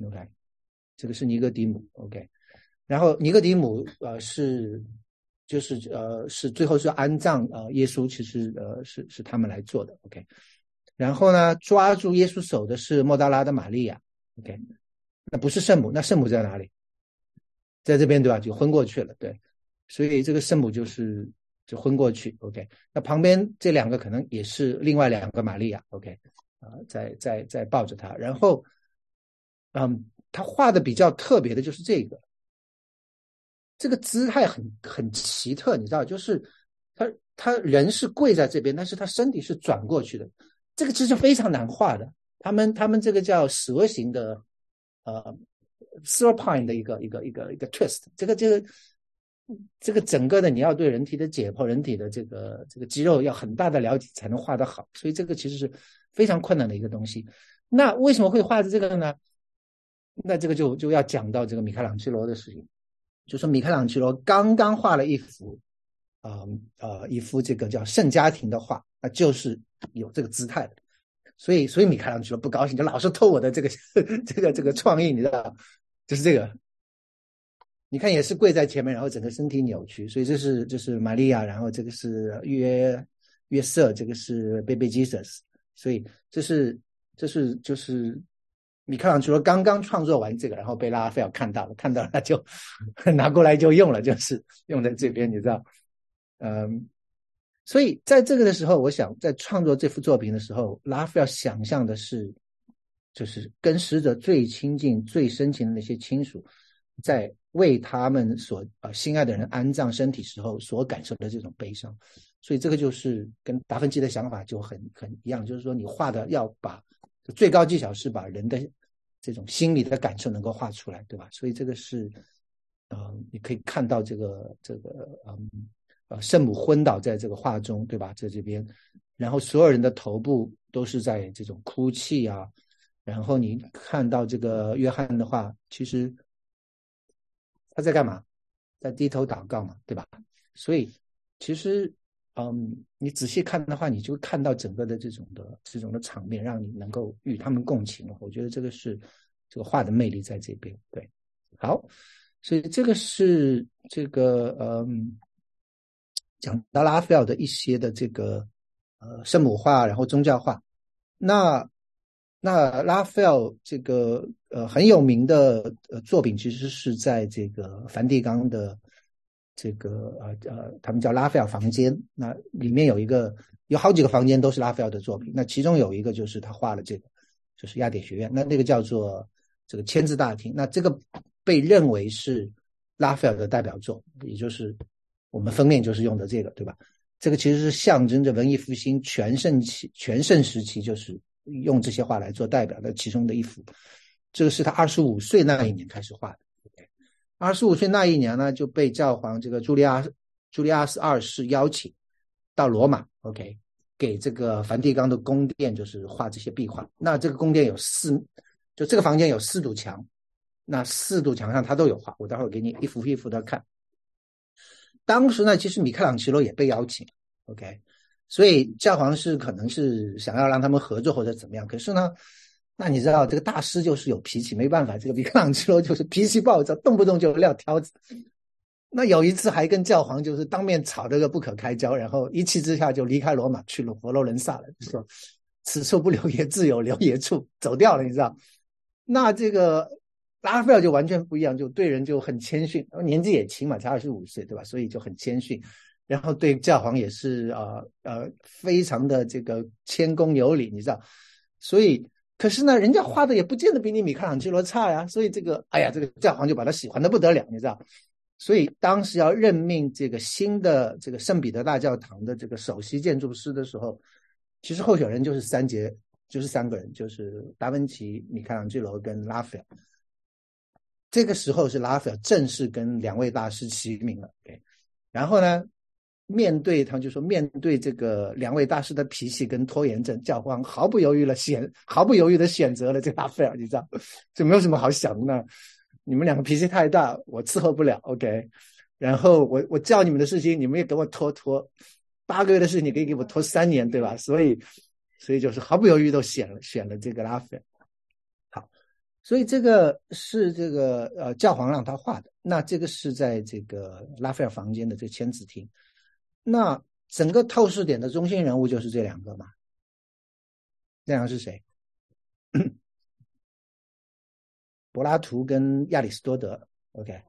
[0.01, 0.17] ，OK。
[1.01, 2.29] 这个是尼哥底姆，OK，
[2.85, 4.79] 然后尼哥底姆呃是
[5.47, 10.23] 就是呃是最后是安葬呃耶稣，其实呃是是他们来做的，OK，
[10.95, 13.99] 然后呢抓住耶稣手的是莫大拉的玛利亚
[14.37, 14.59] ，OK，
[15.31, 16.69] 那不是圣母，那圣母在哪里？
[17.83, 18.37] 在这边对吧？
[18.37, 19.35] 就昏过去了，对，
[19.87, 21.27] 所以这个圣母就是
[21.65, 26.15] 就昏过去，OK，那旁边这两个可能也是另外两个玛利亚，OK，
[26.59, 28.63] 啊在在在抱着他，然后
[29.71, 30.05] 嗯。
[30.31, 32.19] 他画的比较特别的就是这个，
[33.77, 36.41] 这个姿态很很奇特，你知道，就是
[36.95, 40.29] 他他人是跪在这边，但是他身体是转过去的，
[40.75, 42.11] 这个其实非常难画的。
[42.39, 44.41] 他们他们这个叫蛇形的
[45.03, 45.37] 呃
[46.03, 48.03] s e r p i n e 的一个一个一个一个 twist。
[48.15, 48.67] 这个这个
[49.79, 55.71] 这个整个的你要对人体的解剖、人体的这个这个肌肉要很大的了解才能画得好，所以这个其实是
[56.13, 57.25] 非常困难的一个东西。
[57.69, 59.13] 那为什么会画的这个呢？
[60.15, 62.67] 那这个就就要讲到这个米开朗基罗的事情，
[63.25, 65.57] 就说米开朗基罗刚刚画了一幅，
[66.19, 66.43] 啊
[66.77, 69.57] 呃一幅这个叫圣家庭的画，那就是
[69.93, 70.75] 有这个姿态的，
[71.37, 73.69] 所以所以米开朗基罗不高兴，就老是偷我的这个
[74.27, 75.55] 这个这个创意，你知道，
[76.05, 76.53] 就是这个，
[77.89, 83.03] 你看也是跪在前面，然后整个身体扭曲，所以这是这是玛利亚，然后这个是约
[83.47, 85.39] 约瑟，这个是 Baby Jesus，
[85.73, 86.77] 所以这是
[87.15, 88.21] 这是就是。
[88.91, 92.43] 米开朗基罗刚刚创作完这个，然后被拉斐尔看到了，看到了他就
[93.15, 95.63] 拿过来就用了，就是用在这边，你知道，
[96.39, 96.89] 嗯，
[97.63, 102.29] 所以在这个的时候，我想在创作这幅作品的时候，拉斐尔想象的是，
[103.13, 106.43] 就是跟死者最亲近、最深情的那些亲属，
[107.01, 111.95] 在为他们所呃心爱的人安葬身体时候所感受的这种悲伤，
[112.41, 116.83] 所以这个就是跟达芬奇的想法就很很一样，就是说你画的要把。
[117.35, 118.59] 最高技巧是把人的
[119.21, 121.29] 这种心理的感受能够画出来，对吧？
[121.31, 122.11] 所以这个是，
[122.89, 125.49] 嗯，你可以看到这个这个，嗯，
[126.07, 128.11] 呃，圣母昏倒在这个画中，对吧？
[128.13, 128.65] 在这边，
[129.15, 132.49] 然后所有人的头部都是在这种哭泣啊，
[133.03, 136.11] 然后你看到这个约翰的话，其实
[137.69, 138.23] 他在干嘛？
[138.79, 140.05] 在低头祷告嘛，对吧？
[140.55, 140.91] 所以
[141.39, 141.93] 其实。
[142.35, 148.15] 嗯，你仔细看的话，你就看到整个的这种的这种的场面，让你能够与他们共情了。
[148.21, 148.97] 我觉得这个是
[149.49, 150.73] 这个画的魅力在这边。
[150.91, 151.09] 对，
[151.57, 151.85] 好，
[152.41, 155.19] 所以这个是这个嗯，
[156.39, 158.47] 讲到拉斐尔的一些的这个
[158.99, 160.61] 呃圣母画，然后宗教画。
[161.17, 161.69] 那
[162.39, 168.79] 那拉斐尔这个呃很有名的呃作品，其实是在这个梵蒂冈的。
[169.61, 173.31] 这个呃呃，他们叫拉斐尔房间，那里面有一个
[173.67, 177.07] 有好几个房间都是拉斐尔的作品，那其中有一个就是他画了这个，
[177.55, 179.23] 就是雅典学院，那那个叫做
[179.67, 180.99] 这个签字大厅，那这个
[181.43, 182.49] 被认为是
[182.97, 184.75] 拉斐尔的代表作，也就是
[185.29, 186.75] 我们封面就是用的这个，对吧？
[187.19, 193.63] 这个其实是象征着文艺复兴全盛期、全盛时期，就是用这些画来做代表的其中的一幅，
[194.33, 196.39] 这个是他二十五岁那一年开始画的。
[197.41, 200.07] 二十五岁那一年呢，就被教皇这个朱利亚
[200.51, 201.91] 朱利亚斯二世邀请
[202.53, 203.57] 到罗马，OK，
[203.97, 206.87] 给这个梵蒂冈的宫殿就是画这些壁画。
[206.97, 208.13] 那这个宫殿有四，
[208.75, 210.05] 就这个房间有四堵墙，
[210.65, 212.13] 那四堵墙上他都有画。
[212.19, 213.65] 我待会儿给你一幅一幅的看。
[215.03, 217.07] 当时呢，其实米开朗基罗也被邀请
[217.45, 217.81] ，OK，
[218.27, 222.11] 所以教皇是可能是想要让他们合作或者怎么样，可是呢。
[222.77, 227.91] 那你知道这个大师就是有脾气，没办法，这个米开朗基罗就是 脾气暴躁，动不动就撂挑子。
[228.89, 235.05] 那有一次还跟教皇就是当面吵得个不可开交，然后一气之下就离开罗马去了佛罗伦萨了，说
[235.63, 238.35] 此处不留爷自有留爷处，走掉了，你知道？
[239.05, 239.87] 那这个
[240.41, 244.63] 拉斐尔就完全不一样，就对人就很谦逊，年纪也轻嘛，才二十五岁，对吧？
[244.63, 245.61] 所以就很谦逊，
[246.07, 250.99] 然后对教皇也是啊呃非常的这个谦恭有礼，你知道？
[251.59, 252.03] 所以。
[252.41, 257.79] 可是呢，人家画的也不见得比你米开朗基罗差呀，所以这个，哎呀，这个教皇就把他喜欢的不得了，你知道？
[258.39, 264.01] 所以当时要任命这个新的这个圣彼得大教堂的这个首席建筑师的时候，
[264.63, 265.95] 其实候选人就是三杰，
[266.29, 269.65] 就是三个人，就是达芬奇、米开朗基罗跟拉斐尔。
[271.11, 274.59] 这个时候是拉斐尔正式跟两位大师齐名了，对。
[275.11, 275.63] 然后呢？
[276.33, 283.87] 面对他就说，面对这个两位大师的脾气跟拖延症，教皇毫不犹豫了选，毫不犹豫的选择了这拉斐尔，你知道，
[284.33, 285.45] 就没有什么好想的。
[286.03, 288.49] 你们两个脾气太大，我伺候不了，OK。
[288.97, 291.67] 然后我我叫你们的事情，你们也给我拖拖
[292.25, 294.15] 八个月的事情，你可以给我拖三年，对吧？
[294.17, 294.59] 所以，
[295.19, 297.63] 所以就是毫不犹豫都选了选了这个拉斐尔。
[298.49, 298.67] 好，
[299.23, 305.67] 所以这个是这个呃教皇让他画的，那这个是在这个拉斐尔房间的这个签字厅。
[306.43, 309.47] 那整个透视点的中心人物就是这两个嘛？
[311.05, 311.61] 这两个是谁？
[314.91, 316.67] 柏拉图跟亚里士多德。
[316.93, 317.21] OK，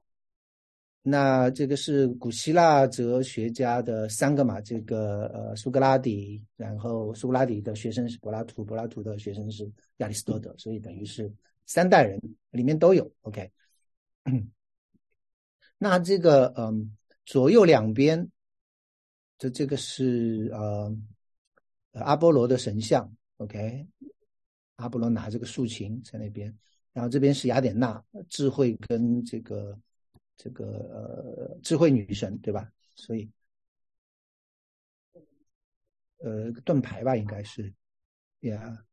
[1.03, 4.61] 那这个是古希腊哲学家的三个嘛？
[4.61, 11.33] 这个呃，苏格拉底，然后苏格拉底的学生是柏拉图，柏拉图的学生是亚里士多德，所以等于是
[11.67, 12.21] 三代人
[12.51, 13.11] 里面都有。
[13.23, 13.51] OK，
[15.77, 16.97] 那这个嗯，
[17.27, 18.31] 左右两边。
[19.43, 20.97] 这这个是呃
[21.95, 23.85] 阿波罗的神像，OK，
[24.77, 26.57] 阿波罗拿这个竖琴在那边，
[26.93, 29.77] 然后这边是雅典娜，智慧跟这个
[30.37, 32.71] 这个呃智慧女神，对吧？
[32.95, 33.29] 所以
[36.19, 37.75] 呃盾牌吧，应该是
[38.43, 38.87] 呀。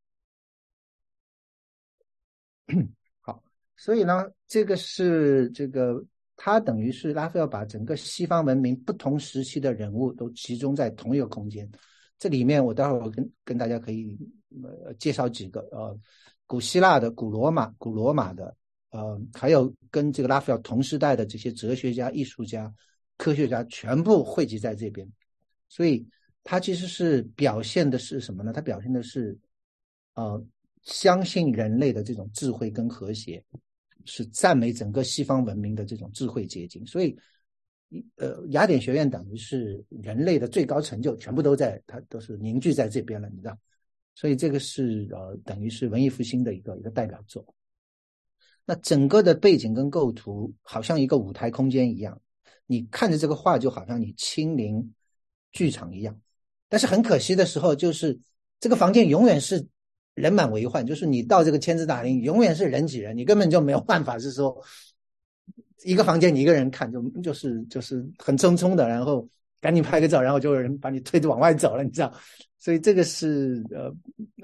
[3.20, 3.40] 好，
[3.76, 6.04] 所以呢，这个是这个，
[6.42, 11.70] 它等于是拉斐尔把整个西方文明不同时期的人物都集中在同一个空间。
[12.18, 14.16] 这里面我待会儿跟跟大家可以
[14.62, 15.94] 呃介绍几个呃。
[16.46, 18.56] 古希腊的、古罗马、古罗马的，
[18.90, 22.74] 呃，还有跟这个拉斐尔同时代的这些哲学家、艺术家、
[23.16, 25.08] 科学家，全部汇集在这边。
[25.68, 26.04] 所以，
[26.42, 28.52] 它其实是表现的是什么呢？
[28.52, 29.38] 它表现的是，
[30.14, 30.44] 呃，
[30.82, 33.40] 相信人类的这种智慧跟和谐，
[34.04, 36.84] 是赞美整个西方文明的这种智慧结晶。
[36.86, 37.16] 所以，
[38.16, 43.58] 呃，雅典学院等于是人类的最高成就，全部都在它都是凝聚在这边了，你知道。
[44.14, 47.54] 所以这个是呃，等于是文艺复兴的一个一个代表作。
[48.66, 52.20] 那整个的背景跟构图好像一个舞台空间一样，
[52.66, 54.92] 你看着这个画就好像你亲临
[55.52, 56.20] 剧场一样。
[56.68, 58.16] 但是很可惜的时候，就是
[58.60, 59.66] 这个房间永远是
[60.14, 64.56] 人满为患，就是你到这个千字大厅，永远是人挤人，你根本就没有办法是说
[65.84, 69.26] 一个房间你一个人看，就就是就是很匆匆的，然后
[69.60, 72.12] 赶紧拍个照，然后就有人把你推着往外走了，你知道。
[72.58, 73.90] 所以这个是呃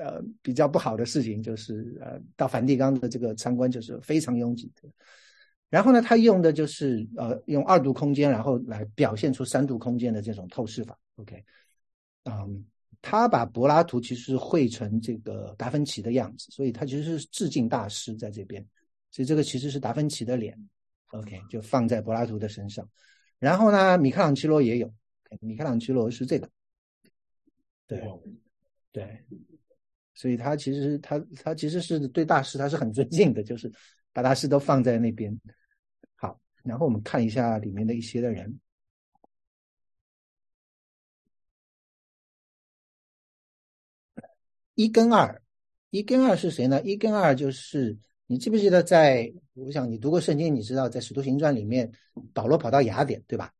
[0.03, 4.89] 呃比较不好的事情，就是呃到梵蒂冈的这个参观就是非常拥挤的。
[5.69, 10.99] 然后呢，他用的就是呃用二度空间，然后来表现出三度空间的这种透视法。
[11.17, 11.45] OK，
[12.25, 12.65] 嗯，
[13.03, 18.67] 他把柏拉图其实绘成这个达芬奇的样子，所以他其实是致敬大师在这边。
[19.11, 20.59] 所以这个其实是达芬奇的脸。
[21.13, 22.87] OK，就放在柏拉图的身上。
[23.39, 24.93] 然后呢，米开朗基罗也有，
[25.41, 26.51] 米开朗基罗是这个。
[27.87, 28.03] 对，
[28.91, 29.25] 对，
[30.15, 33.73] 所以他其实他他其实是对大师他是很尊敬的，就是
[34.13, 35.39] 把大师都放在那边。
[36.17, 38.59] 好，然后我们看一下里面的一些的人，
[44.77, 45.43] 一跟二，
[45.91, 46.81] 一跟二是谁呢？
[46.83, 49.33] 一跟二就是你记不记得在？
[49.55, 51.91] 我想你读过圣经，你知道在使徒行传里面，
[52.35, 53.51] 保罗跑到雅典，对吧？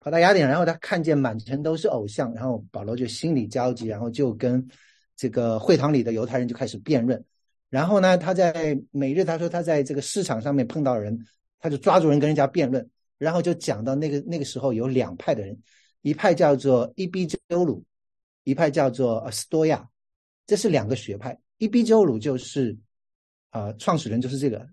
[0.00, 4.66] 跑到雅典，然后他看见满城都是偶像，然后保罗就心里焦急，然后就跟
[5.14, 7.24] 这个会堂里的犹太人就开始辩论。
[7.70, 11.16] 然后呢，他在每日他说他在这个市场上面碰到人，
[11.60, 12.90] 他就抓住人跟人家辩论。
[13.16, 15.56] 然后就讲到那个那个时候有两派的人，
[16.02, 17.84] 一派叫做伊比鸠鲁，
[18.42, 19.88] 一派叫做斯多亚，
[20.46, 21.38] 这是两个学派。
[21.58, 22.76] 伊比鸠鲁就是
[23.50, 24.68] 啊创始人就是这个，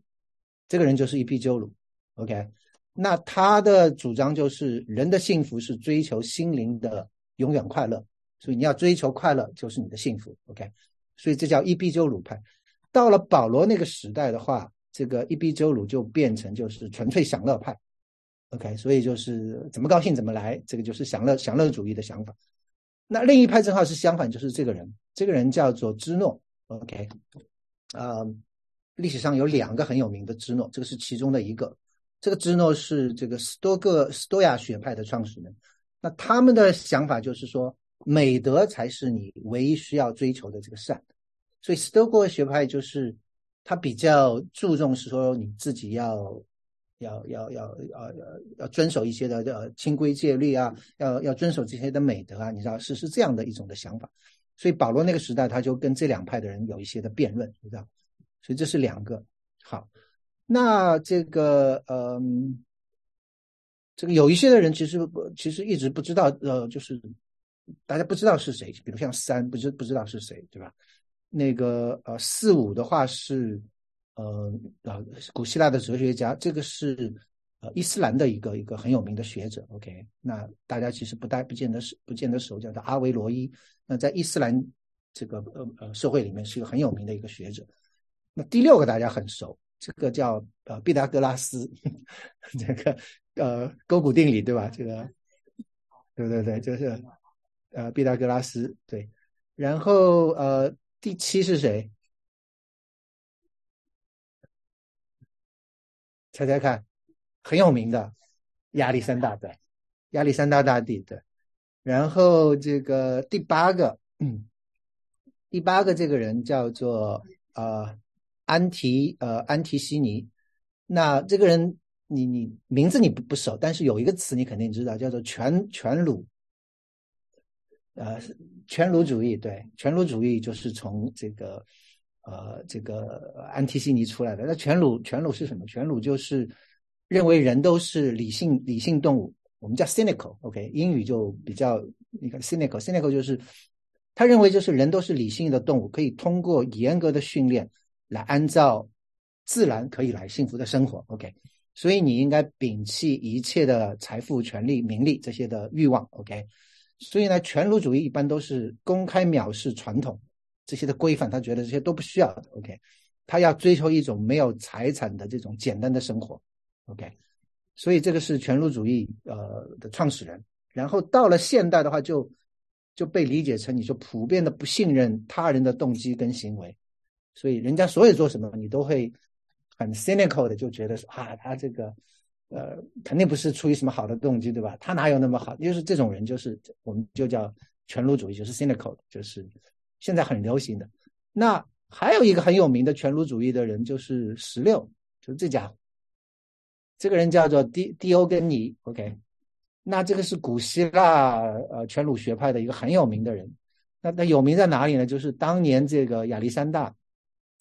[0.67, 1.71] 这个人就是伊比鸠鲁。
[2.15, 2.47] OK。
[2.93, 8.05] 那他的主张就是，人的幸福是追求心灵的永远快乐，
[8.37, 10.35] 所以你要追求快乐就是你的幸福。
[10.47, 10.69] OK，
[11.15, 12.37] 所以这叫伊壁鸠鲁派。
[12.91, 17.73] 到了保罗那个时代的话，这个伊壁鸠鲁就变成就是纯粹享乐派。
[18.49, 22.35] OK，所以就是怎么高兴怎么来，这个就是享乐享乐主义的想法。
[23.13, 26.41] 那另一派正好是相反，就是这个人，这个人叫做芝诺。
[26.67, 27.09] OK，
[27.91, 28.25] 啊，
[28.95, 31.75] 历史上有两个很有名的芝诺，这个是其中的一个。
[32.21, 35.53] 这个芝诺是这个斯多个斯多亚学派的创始人，
[35.99, 41.03] 那他们的想法就是说，美德才是你唯一需要追求的这个善，
[41.61, 43.13] 所以斯多个学派就是
[43.65, 46.41] 他比较注重是说你自己要
[47.01, 48.25] 要要要要要
[48.57, 54.09] 要遵守一些的呃清规戒律啊，要要遵守这些的美德啊，你知道是是这样的一种的想法，
[54.55, 57.87] 所以保罗那个时代他就跟这两派的人有一些的辩论，你知道，
[58.41, 59.23] 所以这是两个
[59.63, 59.89] 好。
[60.45, 62.63] 那这个，嗯，
[63.95, 64.99] 这个有一些的人其实
[65.35, 67.01] 其实一直不知道，呃，就是
[67.85, 70.73] 大家不知道是谁，比如像三，不知不知道是谁，对吧？
[71.29, 73.61] 那个呃，四五的话是，
[74.15, 77.13] 呃呃，古希腊的哲学家，这个是
[77.61, 79.65] 呃伊斯兰的一个一个很有名的学者。
[79.69, 83.51] OK，那大家其实不大不见得是不见得熟，叫做阿维罗伊。
[83.85, 84.63] 那在伊斯兰
[85.13, 87.65] 这个呃呃社会里面是一个很有名的一个学者。
[88.33, 89.57] 那第六个大家很熟。
[89.79, 91.67] 这个叫呃毕达哥拉斯，
[92.59, 92.95] 这个
[93.33, 94.69] 呃勾股定理对吧？
[94.69, 95.09] 这个
[96.13, 97.03] 对对对，就是
[97.71, 99.09] 呃毕达哥拉斯对。
[99.55, 101.89] 然后呃第七是谁？
[106.31, 106.85] 猜猜看，
[107.43, 108.13] 很有名的
[108.71, 109.55] 亚历山大的，
[110.11, 111.21] 亚历山大大帝对。
[111.83, 114.45] 然后这个第八个，嗯，
[115.49, 117.23] 第八个这个人叫做
[117.53, 117.97] 呃。
[118.45, 120.27] 安提呃安提西尼，
[120.85, 121.77] 那这个人
[122.07, 126.25] 你你名字你不不熟，但是有一个词你肯定知道，叫做全全鲁，
[127.93, 128.19] 呃
[128.67, 131.65] 全鲁主义对全鲁主义就是从这个
[132.23, 134.43] 呃这个安提西尼出来的。
[134.45, 135.65] 那全鲁全鲁是什么？
[135.65, 136.49] 全鲁就是
[137.07, 143.39] 认为人都是理性理性动物，我们叫 cynical，OK，英语就比较你看 cynical，cynical 就是
[144.15, 147.69] 他认为就是人都是理性的动物，可以通过严格的训练
[148.07, 148.87] 来按照
[149.45, 151.33] 自然可以来幸福的生活，OK。
[151.73, 156.45] 所以你应该摒弃一切的财富、权利、名利这些的欲望，OK。
[156.99, 160.19] 所以呢，全儒主义一般都是公开藐视传统
[160.65, 162.79] 这些的规范，他觉得这些都不需要的，OK。
[163.27, 166.41] 他要追求一种没有财产的这种简单的生活
[166.85, 167.11] ，OK。
[167.75, 170.43] 所以这个是全儒主义呃的创始人。
[170.73, 172.29] 然后到了现代的话，就
[172.95, 176.75] 就被理解成你说普遍的不信任他人的动机跟行为，
[177.33, 179.11] 所以人家所有做什么，你都会。
[179.77, 181.91] 很 cynical 的就觉得说啊，他这个
[182.49, 184.77] 呃肯定不是出于什么好的动机，对吧？
[184.79, 185.55] 他哪有那么好？
[185.55, 187.51] 就是这种人，就是我们就叫
[187.87, 189.43] 全儒主义，就是 cynical，就是
[190.01, 190.89] 现在很流行的。
[191.31, 194.91] 那还有一个很有名的全儒主义的人，就是十六，
[195.21, 195.75] 就是这家伙。
[196.97, 199.15] 这个人叫做迪迪欧根尼，OK。
[199.83, 201.39] 那这个是古希腊
[201.71, 203.49] 呃全儒学派的一个很有名的人。
[204.01, 205.05] 那他有名在哪里呢？
[205.05, 206.93] 就是当年这个亚历山大，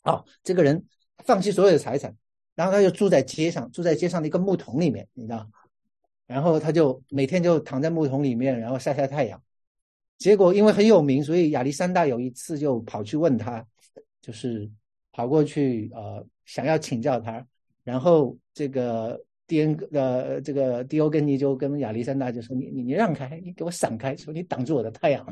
[0.02, 0.84] 哦，这个人。
[1.26, 2.16] 放弃所有的财产，
[2.54, 5.46] 然后他就住在街上，住在街上的一个木桶里面，你知道？
[6.26, 9.42] 然后他就每天就躺在木桶里面，然后晒晒太阳。
[10.20, 13.64] 结果因为很有名，所以亚历山大有一次就跑去问他，
[14.20, 14.70] 就是
[15.12, 17.44] 跑过去呃想要请教他。
[17.84, 25.26] 然后这个迪恩呃这个迪欧根尼就跟亚历山大就说：“你你你让开，你给我闪开，说你挡住我的太阳。”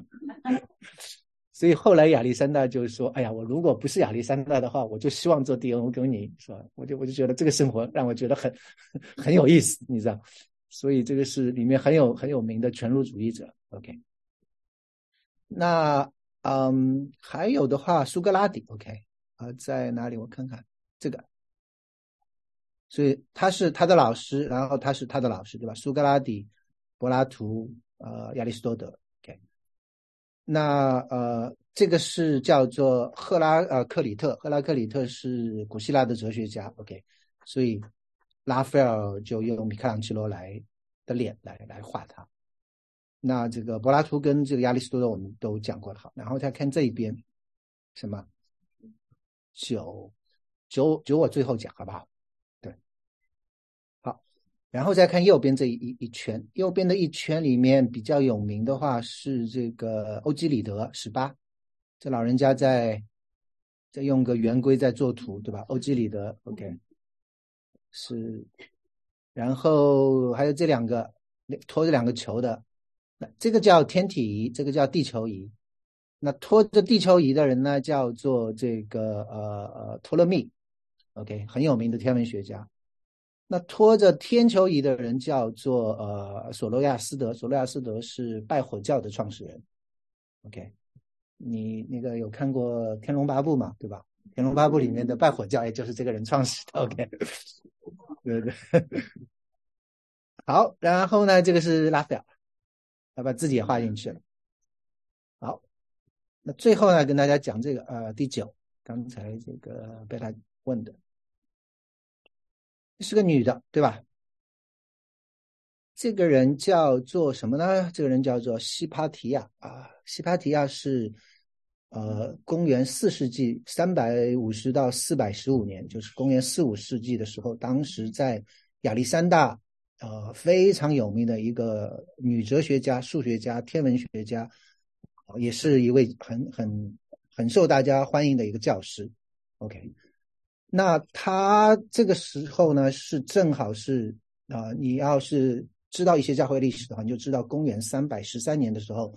[1.52, 6.64] 所以后来亚历山大就说：“哎呀，我如果不是亚历山大的话，我就希望做迪欧根尼，是吧？
[6.74, 8.50] 我就我就觉得这个生活让我觉得很
[9.18, 10.18] 很有意思，你知道？
[10.70, 13.52] 所以这个是里面很有很有名的全儒主义者。
[13.70, 13.92] OK，
[15.48, 16.08] 那
[16.42, 19.02] 嗯，还有的话，苏格拉底，OK
[19.36, 20.16] 啊，在哪里？
[20.16, 20.64] 我看看
[20.98, 21.22] 这个。
[22.88, 25.74] 所以他是他的老师，然后他是他的老师，对吧？
[25.74, 26.48] 苏格拉底、
[26.96, 28.86] 柏拉图、呃，亚里士多德
[29.22, 29.38] ，OK。”
[30.46, 37.04] 那呃，这个是叫做赫拉呃克里特，赫拉克里特是古希腊的哲学家，OK，
[37.44, 37.78] 所以
[38.44, 40.58] 拉斐尔就用米开朗基罗来
[41.04, 42.26] 的脸来来画他。
[43.20, 47.16] 那这个柏拉图跟这个亚里士多德我们都讲过了，好，然后再看这一边，
[47.94, 48.24] 什么
[49.52, 50.12] 九
[50.68, 52.08] 九九，我最后讲好不好？
[52.60, 52.72] 对，
[54.02, 54.22] 好
[54.70, 61.34] 然后再看右边这一一圈，右边的一圈里面比较有名的话是这个欧几里得十八，
[61.98, 63.02] 这老人家在
[63.90, 65.60] 在用个圆规在作图，对吧？
[65.68, 66.78] 欧几里得，OK，
[67.90, 68.46] 是，
[69.32, 71.12] 然后还有这两个
[71.66, 72.62] 拖着两个球的，
[73.18, 75.50] 那这个叫天体仪，这个叫地球仪。
[76.20, 80.48] 那拖着地球仪的人呢，叫做这个呃呃托勒密
[81.14, 82.68] ，OK，很有名的天文学家。
[83.46, 89.62] 那拖着天球仪的人叫做呃索罗亚斯德，索罗亚斯德是拜火教的创始人。
[90.42, 90.72] OK，
[91.36, 93.74] 你那个有看过《天龙八部》嘛？
[93.78, 94.02] 对吧？
[94.34, 96.80] 《天龙八部》里面的拜火教也就是这个人创始的。
[96.80, 97.08] OK，
[98.22, 98.52] 对 对。
[100.46, 102.24] 好，然后呢，这个是拉斐尔，
[103.18, 104.20] 他把自己也画进去了。
[105.40, 105.60] 好，
[106.40, 108.54] 那最后呢，跟大家讲这个呃第九，
[108.84, 110.94] 刚才这个被他问的。
[113.00, 114.00] 是个女的，对吧？
[115.96, 117.90] 这个人叫做什么呢？
[117.92, 119.90] 这个人叫做西帕提亚啊。
[120.04, 121.12] 西帕提亚是
[121.88, 128.40] 呃，公元四世纪三百五十到四百十五年，就是公元四五世纪的时候，当时在
[128.82, 129.58] 亚历山大
[130.00, 134.48] 呃非常有名的一个女哲学家、数学家、天文学家，
[135.38, 136.98] 也是一位很很
[137.34, 139.10] 很受大家欢迎的一个教师。
[139.58, 139.92] OK。
[140.70, 144.14] 那他这个时候呢，是正好是
[144.48, 149.14] 啊，你要是知道一些教会历史的话，你就知道公元三百十三年的时候，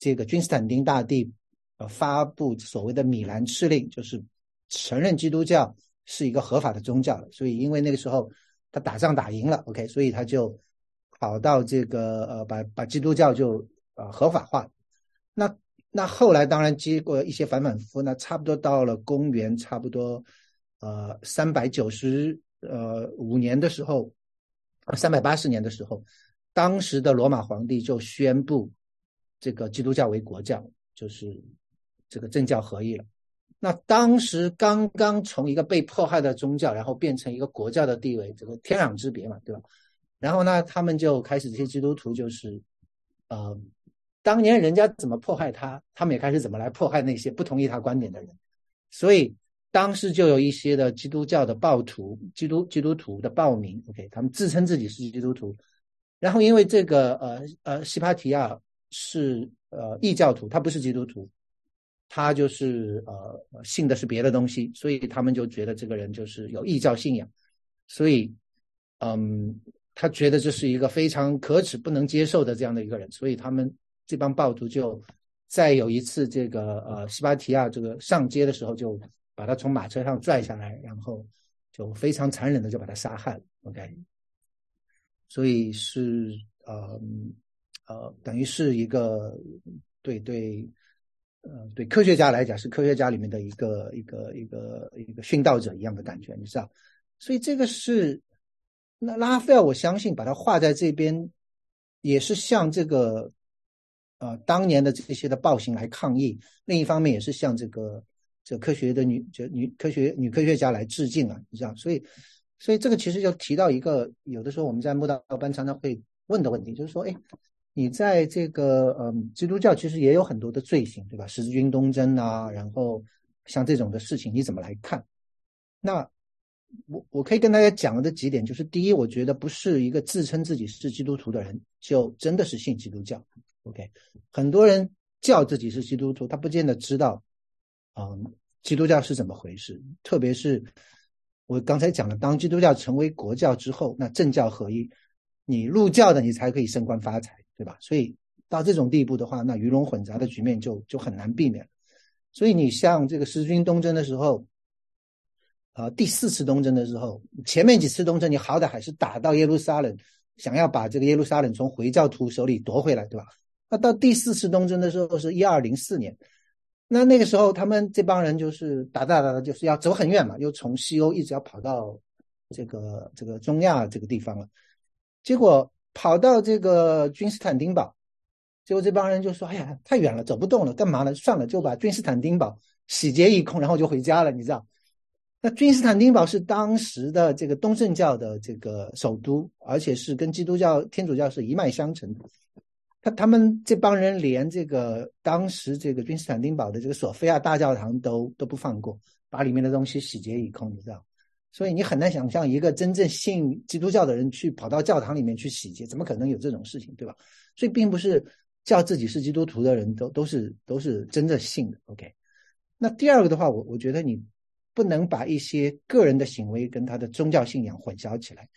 [0.00, 1.30] 这个君士坦丁大帝
[1.78, 4.20] 呃发布所谓的米兰敕令，就是
[4.70, 5.72] 承认基督教
[6.04, 7.28] 是一个合法的宗教了。
[7.30, 8.28] 所以因为那个时候
[8.72, 10.58] 他打仗打赢了，OK，所以他就
[11.20, 13.64] 跑到这个呃把把基督教就
[13.94, 14.68] 呃合法化。
[15.34, 15.56] 那
[15.90, 20.24] 那后来当然经过一些反反复，那差不多到了公元差不多。
[20.80, 24.12] 呃，三百九十呃五年的时候，
[24.96, 26.04] 三百八十年的时候，
[26.52, 28.68] 当时的罗马皇帝就宣布
[29.38, 31.40] 这个基督教为国教，就是
[32.08, 33.04] 这个政教合一了。
[33.64, 39.62] 那当时刚刚从一个被迫害的宗教，然后变成一个国教的地位，这个天壤之别嘛，对吧？
[40.18, 42.60] 然后呢，他们就开始这些基督徒就是，
[43.28, 43.56] 呃，
[44.20, 48.28] 当年人家怎么迫害他，他们也开始怎么来迫害那些不同意他观点的人。
[48.90, 49.32] 所以
[49.70, 55.56] 当时就有一些的基督教的暴徒、基督基督徒的暴民，OK，他们自称自己是基督徒。
[56.18, 58.58] 然后因为这个呃呃西帕提亚
[58.90, 61.28] 是呃异教徒，他不是基督徒，
[62.14, 67.26] 他就是呃信的是别的东西，所以他们就觉得这个人就是有异教信仰，
[67.88, 68.30] 所以
[68.98, 69.58] 嗯，
[69.94, 73.74] 他觉得这是一个非常可耻、不能接受的这样的一个人，所以他们
[74.06, 75.00] 这帮暴徒就
[75.48, 79.00] 在有一次这个呃西巴提亚这个上街的时候，就
[79.34, 81.26] 把他从马车上拽下来，然后
[81.72, 83.42] 就非常残忍的就把他杀害了。
[83.62, 83.90] OK。
[85.28, 87.00] 所以是呃
[87.86, 89.34] 呃，等于是一个
[90.02, 90.68] 对对
[91.42, 96.70] 呃对科学家来讲是科学家里面的一个一个一个一个殉道者一样的感觉，你知道？
[97.18, 98.20] 所以这个是
[98.98, 101.30] 那拉斐尔，我相信把它画在这边，
[102.00, 103.30] 也是向这个
[104.18, 106.38] 呃当年的这些的暴行来抗议。
[106.64, 108.02] 另一方面，也是向这个
[108.42, 111.74] 这科学的女就女科学女科学家来致敬啊，你知道？
[111.74, 112.02] 所以。
[112.64, 117.12] 所以这个其实就提到一个，有的时候我们在慕道班常常会问的问题，就是说，哎，
[117.74, 121.26] 你在这个嗯基督教其实也有很多的罪行，对吧？
[121.26, 123.02] 十字军东征啊，然后
[123.46, 125.04] 像这种的事情，你怎么来看？
[125.80, 126.08] 那
[126.86, 133.22] 我我可以跟大家讲的几点，就是第一，我觉得不是一个自称自己是基督徒的人就真的是信基督教。
[133.64, 133.90] OK，
[134.30, 137.22] 很多人叫自己是基督徒，他不见得知道，
[137.94, 138.24] 嗯，
[138.62, 140.62] 基督教是怎么回事，特别是。
[141.46, 144.88] 我刚才讲了，当基督教成为国教之后，那政教合一，
[145.44, 147.76] 你入教的你才可以升官发财，对吧？
[147.80, 148.16] 所以
[148.48, 151.68] 到这种地步的话，那鱼龙混杂的局面就就很难避免。
[152.32, 154.44] 所以你像这个十字军东征的时候，
[155.74, 159.96] 呃，第四次东征的时候，前面几次东征你好歹还是打到耶路撒冷，
[160.36, 163.26] 想要把这个耶路撒冷从回教徒手里夺回来，对吧？
[163.68, 166.16] 那到第四次东征的时候是一二零四年。
[166.88, 171.98] 那那个时候，他们这帮人就是打打打的，就是要走很远嘛，又从西欧一直要跑到
[172.50, 174.46] 这个这个中亚这个地方了。
[175.22, 177.94] 结果跑到这个君士坦丁堡，
[178.64, 181.14] 结果这帮人就说：“哎呀，太远了，走不动了，干嘛呢？
[181.14, 184.66] 算了，就把君士坦丁堡洗劫一空，然后就回家了。”你知道？
[185.40, 192.20] 那君士坦丁堡是当时的这个东正教的这个首都，而且是跟基督教、天主教是一脉相承的。
[193.02, 198.96] 他他们这帮人连这个当时这个君士坦丁堡的这个索菲亚大教堂都都不放过，
[199.28, 201.04] 把里面的东西洗劫一空，你知道？
[201.52, 207.14] 所以你很难想象一个真正信基督教的人去跑到教堂里面去洗劫，怎么可能有这种事情，对吧？
[207.54, 208.24] 所以并不是
[208.64, 211.78] 叫自己是基督徒的人都都是都是真正信的。
[211.84, 212.12] OK，
[212.78, 214.20] 那第二个的话，我我觉得你
[214.74, 218.48] 不能把一些个人的行为跟他的宗教信仰混淆起来。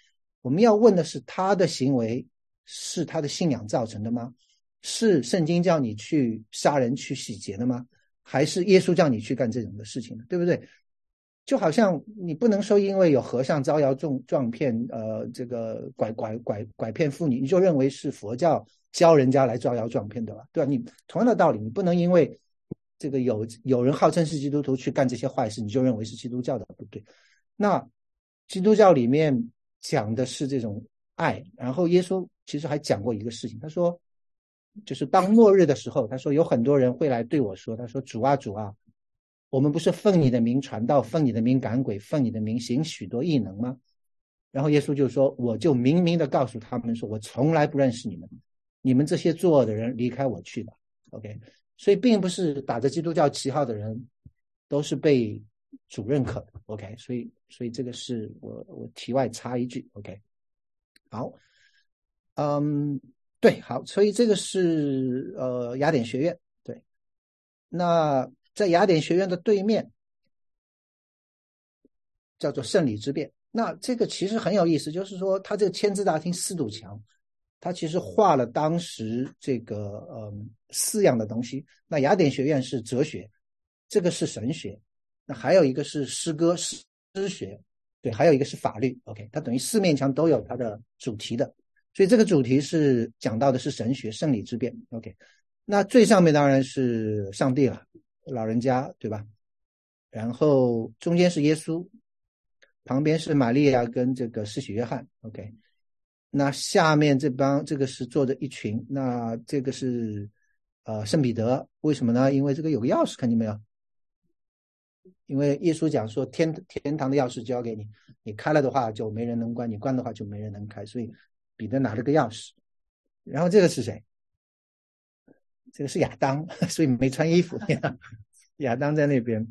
[0.41, 2.26] 我们要问的是他的行为。
[2.68, 4.34] 是他的信仰造成的吗？
[4.82, 7.86] 是圣经叫你去杀人去洗劫的吗？
[8.24, 10.26] 还是耶稣叫你去干这种的事情的？
[10.28, 10.60] 对不对？
[11.46, 20.43] 就好像你不能说因为有和尚招摇撞撞骗，呃，这个拐拐拐拐骗妇女，你就认为是佛教教人家来招摇撞骗的吧？
[20.52, 20.70] 对吧？
[20.70, 22.39] 你同样的道理，你不能因为
[22.98, 27.04] 这个有有人号称是基督徒去干这些坏事，你就认为是基督教的不对。
[27.56, 27.88] 那
[28.48, 30.84] 基督教里面讲的是这种
[31.16, 32.28] 爱，然后耶稣。
[32.48, 34.00] 其实还讲过一个事情，他说，
[34.86, 38.72] 就是当末日的时候，他说有很多人会来对我说，他说主啊主啊，
[39.56, 43.78] 我们不是奉你的名传道，奉你的名赶鬼，奉你的名行许多异能吗？
[44.51, 48.30] 然后耶稣就说，我就明明的告诉他们说，我从来不认识你们，
[48.82, 50.74] 你们这些作恶的人离开我去吧。
[51.12, 51.39] OK，
[51.78, 53.97] 所以并不是打着基督教旗号的人
[54.68, 55.41] 都是被
[55.88, 56.51] 主认可的。
[56.66, 59.88] OK，所以所以这个是我我题外插一句。
[59.93, 60.20] OK，
[61.10, 61.32] 好。
[62.34, 62.99] 嗯，
[63.39, 66.84] 对，好，所以这个是呃雅典学院，对。
[67.70, 69.91] 那在雅典学院的对面
[72.39, 73.32] 叫做圣礼之变。
[73.51, 76.99] 那这个其实很有意思，就是说它这个千字大厅四堵墙，
[77.60, 81.66] 它其实画了当时这个嗯四样的东西。
[81.88, 83.30] 那雅典学院是哲学，
[83.88, 84.80] 这个是神学，
[85.26, 86.84] 那还有一个是诗歌诗
[87.14, 87.60] 诗学，
[88.01, 88.97] 对，还有一个是法律。
[89.06, 91.53] OK，它等于四面墙都有它的主题的。
[91.93, 95.16] 所以这个主题是讲到的是神学圣礼之变，OK，
[95.64, 97.82] 那最上面当然是上帝了，
[98.26, 99.26] 老人家对吧？
[100.09, 101.88] 然后中间是耶稣，
[102.84, 105.53] 旁边是玛利亚跟这个施洗约翰，OK，
[106.30, 110.30] 那下面这帮这个是坐着一群，那这个是
[110.84, 112.34] 呃圣彼得，为什么呢？
[112.34, 113.59] 因为这个有个钥匙，看见没有？
[115.26, 117.88] 因为耶稣讲说天天堂的钥匙交给你，
[118.23, 121.11] 你开了的话就没人能关，你关的话就没人能开，所以。
[121.57, 122.49] 彼得拿了个钥匙，
[123.23, 124.03] 然后这个是谁？
[125.76, 127.59] 这个是亚当， 所以没穿衣服。
[128.57, 129.45] 亚当在那边。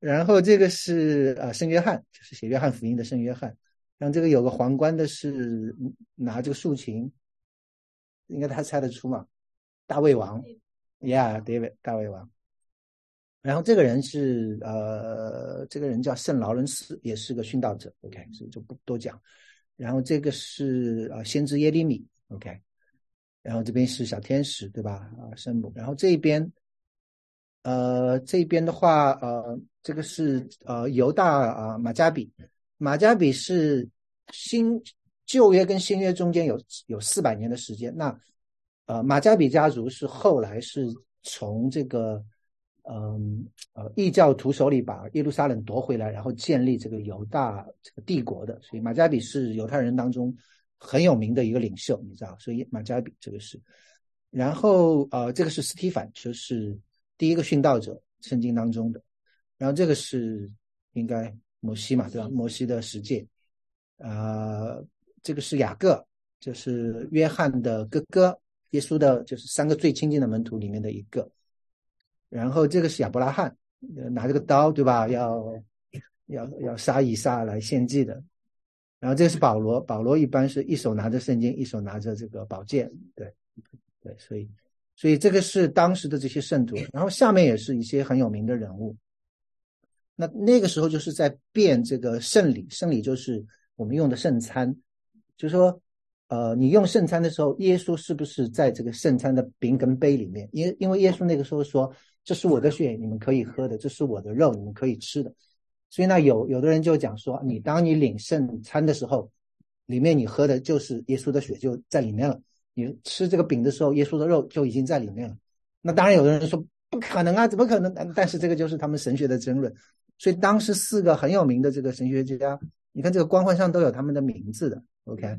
[0.00, 3.56] 然后这个是呃圣约翰，就是写约翰福音的圣约翰。
[3.98, 5.72] 然后这个有个皇冠的是
[6.16, 7.08] 拿这个竖琴，
[8.26, 9.24] 应该他猜得出嘛？
[9.86, 10.42] 大卫王
[10.98, 12.28] ，Yeah，David，大卫王。
[13.42, 17.94] 然后这个人是呃，这个人叫圣劳伦斯，也是个殉道者。
[18.00, 19.20] OK，所以就不多讲。
[19.76, 22.04] 然后这个是啊，先知耶利米。
[22.26, 22.60] OK，
[23.42, 25.10] 然后这边是小天使，对吧？
[25.18, 25.72] 啊，圣母。
[25.74, 26.52] 然后这边，
[27.62, 32.30] 呃，这边的话，呃，这个是呃犹大啊马加比。
[32.78, 33.88] 马加比是
[34.32, 34.80] 新
[35.26, 37.94] 旧约跟新约中间有有四百年的时间。
[37.96, 38.18] 那
[38.86, 40.86] 呃马加比家族是后来是
[41.22, 42.24] 从这个。
[42.84, 50.36] 嗯呃，异教徒手里把耶路撒冷夺回来，然后建立这个犹大这个帝国的，所以马加比是犹太人当中
[50.84, 52.36] 很有名的一个领袖，你知道？
[52.40, 53.60] 所以马加比这个是，
[54.30, 56.76] 然后呃，这个是斯提凡，就是
[57.16, 59.00] 第一个殉道者，圣经当中的，
[59.56, 60.50] 然后这个是
[60.94, 62.28] 应该摩西嘛，对吧？
[62.28, 63.24] 摩西的十诫，
[63.98, 64.84] 呃，
[65.22, 66.04] 这个是雅各，
[66.40, 68.36] 就是约翰的哥哥，
[68.70, 71.30] 耶稣的就是三个最亲近的门徒里面的一个。
[72.28, 73.56] 然后这个是亚伯拉罕，
[74.10, 75.06] 拿这个刀，对吧？
[75.06, 75.44] 要
[76.26, 78.20] 要要杀以撒来献祭的。
[79.02, 83.26] 然后这个是保罗，保罗一般是一手拿着圣经，一手拿着这个宝剑，对
[84.00, 84.48] 对，所以
[84.94, 86.76] 所以这个是当时的这些圣徒。
[86.92, 88.96] 然后下面也是一些很有名的人物。
[90.14, 93.44] 那那个时候就是在变这个圣礼，圣礼就是
[93.74, 94.72] 我们用的圣餐，
[95.36, 95.82] 就是说。
[96.28, 100.48] 呃，你用圣餐的时候，耶稣是不是在这个圣餐的饼跟杯里面？
[100.50, 101.94] 因因为耶稣那个时候说
[102.24, 105.30] ：“这是我的血，你们可以喝的；这是我的肉，你们可以吃的。”
[105.92, 109.30] 所以呢，有有的人就讲说，你当你领圣餐的时候，
[109.84, 112.34] 里面你喝的就是耶稣的血就在里面了；
[112.72, 115.36] 你吃这个饼的时候，耶稣的肉就已经在里面了。
[115.82, 117.92] 那当然，有的人说不可能啊，怎么可能？
[118.16, 119.70] 但是这个就是他们神学的争论。
[120.16, 122.58] 所以当时四个很有名的这个神学家，
[122.92, 124.82] 你看这个光环上都有他们的名字的。
[125.04, 125.36] OK。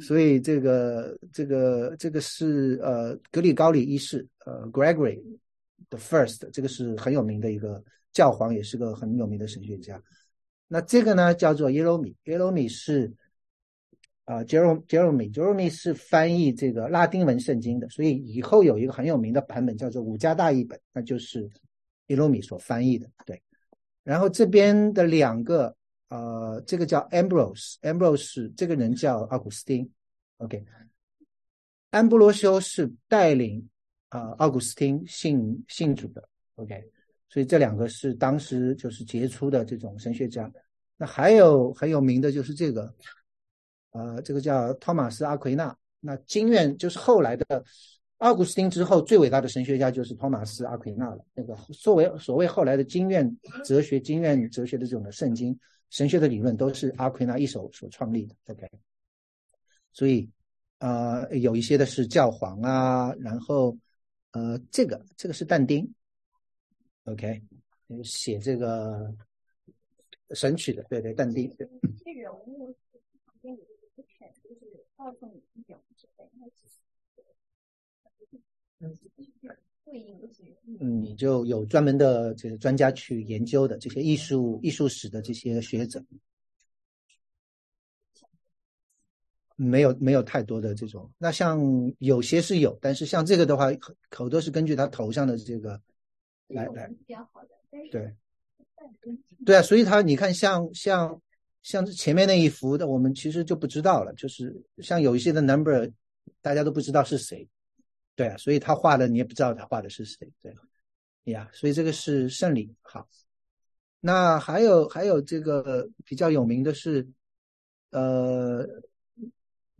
[0.00, 5.20] 所以这个这个这个是呃格里高里一世呃 Gregory
[5.88, 7.82] the First，这个是很有名的一个
[8.18, 10.02] 教皇，也是个很有名的神学家。
[10.66, 13.14] 那这个呢叫做耶罗米，耶罗米是
[14.24, 21.48] 啊 Jerome Jerome Jerome 是翻译这个拉丁文圣经的，所以以后有一个很有名的版本叫做五加大译本，那就是
[22.08, 23.08] 耶罗米所翻译的。
[23.24, 23.40] 对，
[24.02, 25.72] 然后这边的两个。
[26.10, 29.86] 呃，这个叫 Ambrose，Ambrose 这个人叫奥古斯丁
[30.38, 30.64] ，OK，
[31.90, 33.68] 安布罗修是带领
[34.08, 36.82] 啊奥古斯丁信信主的，OK，
[37.28, 40.50] 所以这两个是当时就是杰出的这种神学家。
[40.96, 42.94] 那还有很有名的就是这个，
[43.90, 47.64] 呃，这个叫托马斯阿奎那，那经院就是后来的。
[48.18, 51.24] 奥古斯丁之后最伟大的神学家就是托马斯阿奎那了。
[51.34, 55.56] 那个作为所谓后来的经院哲学、经院哲学的这种的圣经
[55.90, 58.34] 神学的理论，都是阿奎那一手所创立的。
[58.46, 58.68] OK，
[59.92, 60.28] 所以
[60.78, 63.78] 啊，有一些的是教皇啊，然后
[64.32, 65.88] 呃，这个这个是但丁
[67.12, 67.42] ，OK，
[68.04, 69.14] 写这个
[70.30, 71.48] 神曲的，对对，但丁。
[72.04, 72.76] 这人物
[73.24, 75.42] 旁边有一个犬，就是告诉你
[80.78, 86.00] 嗯，你就有专门的这个专家去研究的这些艺术艺术史的这些学者，
[89.56, 91.10] 没有没有太多的这种。
[91.18, 91.60] 那像
[91.98, 93.72] 有些是有，但是像这个的话，
[94.10, 95.80] 口多是根据他头上的这个
[96.48, 96.90] 来来。
[97.90, 98.14] 对，
[99.44, 101.20] 对啊，所以他你看，像像
[101.62, 104.12] 像前面那一幅的，我们其实就不知道了。
[104.14, 105.90] 就是像有一些的 number，
[106.40, 107.48] 大家都不知道是谁。
[108.14, 110.52] 对啊，所以他画的你也不知道他画的是谁，对
[111.24, 112.74] 呀，所以这个是圣灵。
[112.82, 113.06] 好，
[114.00, 117.06] 那还有还有这个比较有名的是，
[117.90, 118.66] 呃，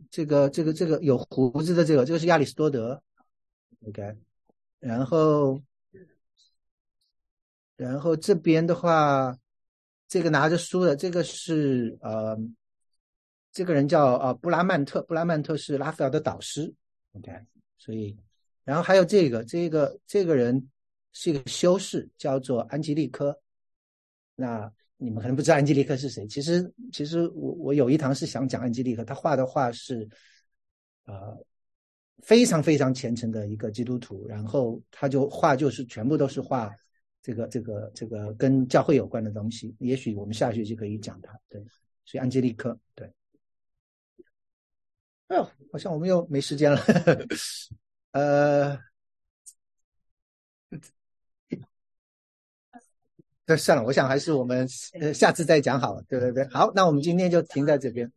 [0.09, 3.01] 这个这个这个有胡子的这个，这个是亚里士多德
[3.87, 4.15] ，OK，
[4.79, 5.61] 然后
[7.79, 9.33] 然后这边的话，
[10.09, 12.37] 这个拿着书的这个是呃，
[13.53, 16.73] 这个人叫呃布拉曼特，布拉曼特是拉斐尔的导师
[17.13, 17.31] ，OK，
[17.77, 18.17] 所以。
[18.65, 20.69] 然后还有这个，这个这个人
[21.13, 23.39] 是一个修士，叫做安吉利科。
[24.35, 26.27] 那你们可能不知道安吉利科是谁。
[26.27, 30.05] 其实，其实我我有一堂是想讲安吉利科，他画的画是，
[31.05, 31.35] 呃，
[32.23, 34.27] 非常非常虔诚的一个基督徒。
[34.27, 36.69] 然后他就画就是全部都是画
[37.29, 39.75] 这个这个这个跟教会有关的东西。
[39.77, 41.39] 也许我们下学期可以讲它。
[41.47, 41.63] 对，
[42.03, 43.11] 所以安吉丽科，对。
[45.27, 46.81] 哎呦，好像我们又没时间了。
[48.13, 48.75] 呃，
[53.45, 54.67] 那，算了，我想还是我们
[54.99, 56.01] 呃下次再讲好了。
[56.09, 58.11] 对对对，好，那我们今天就停在这边。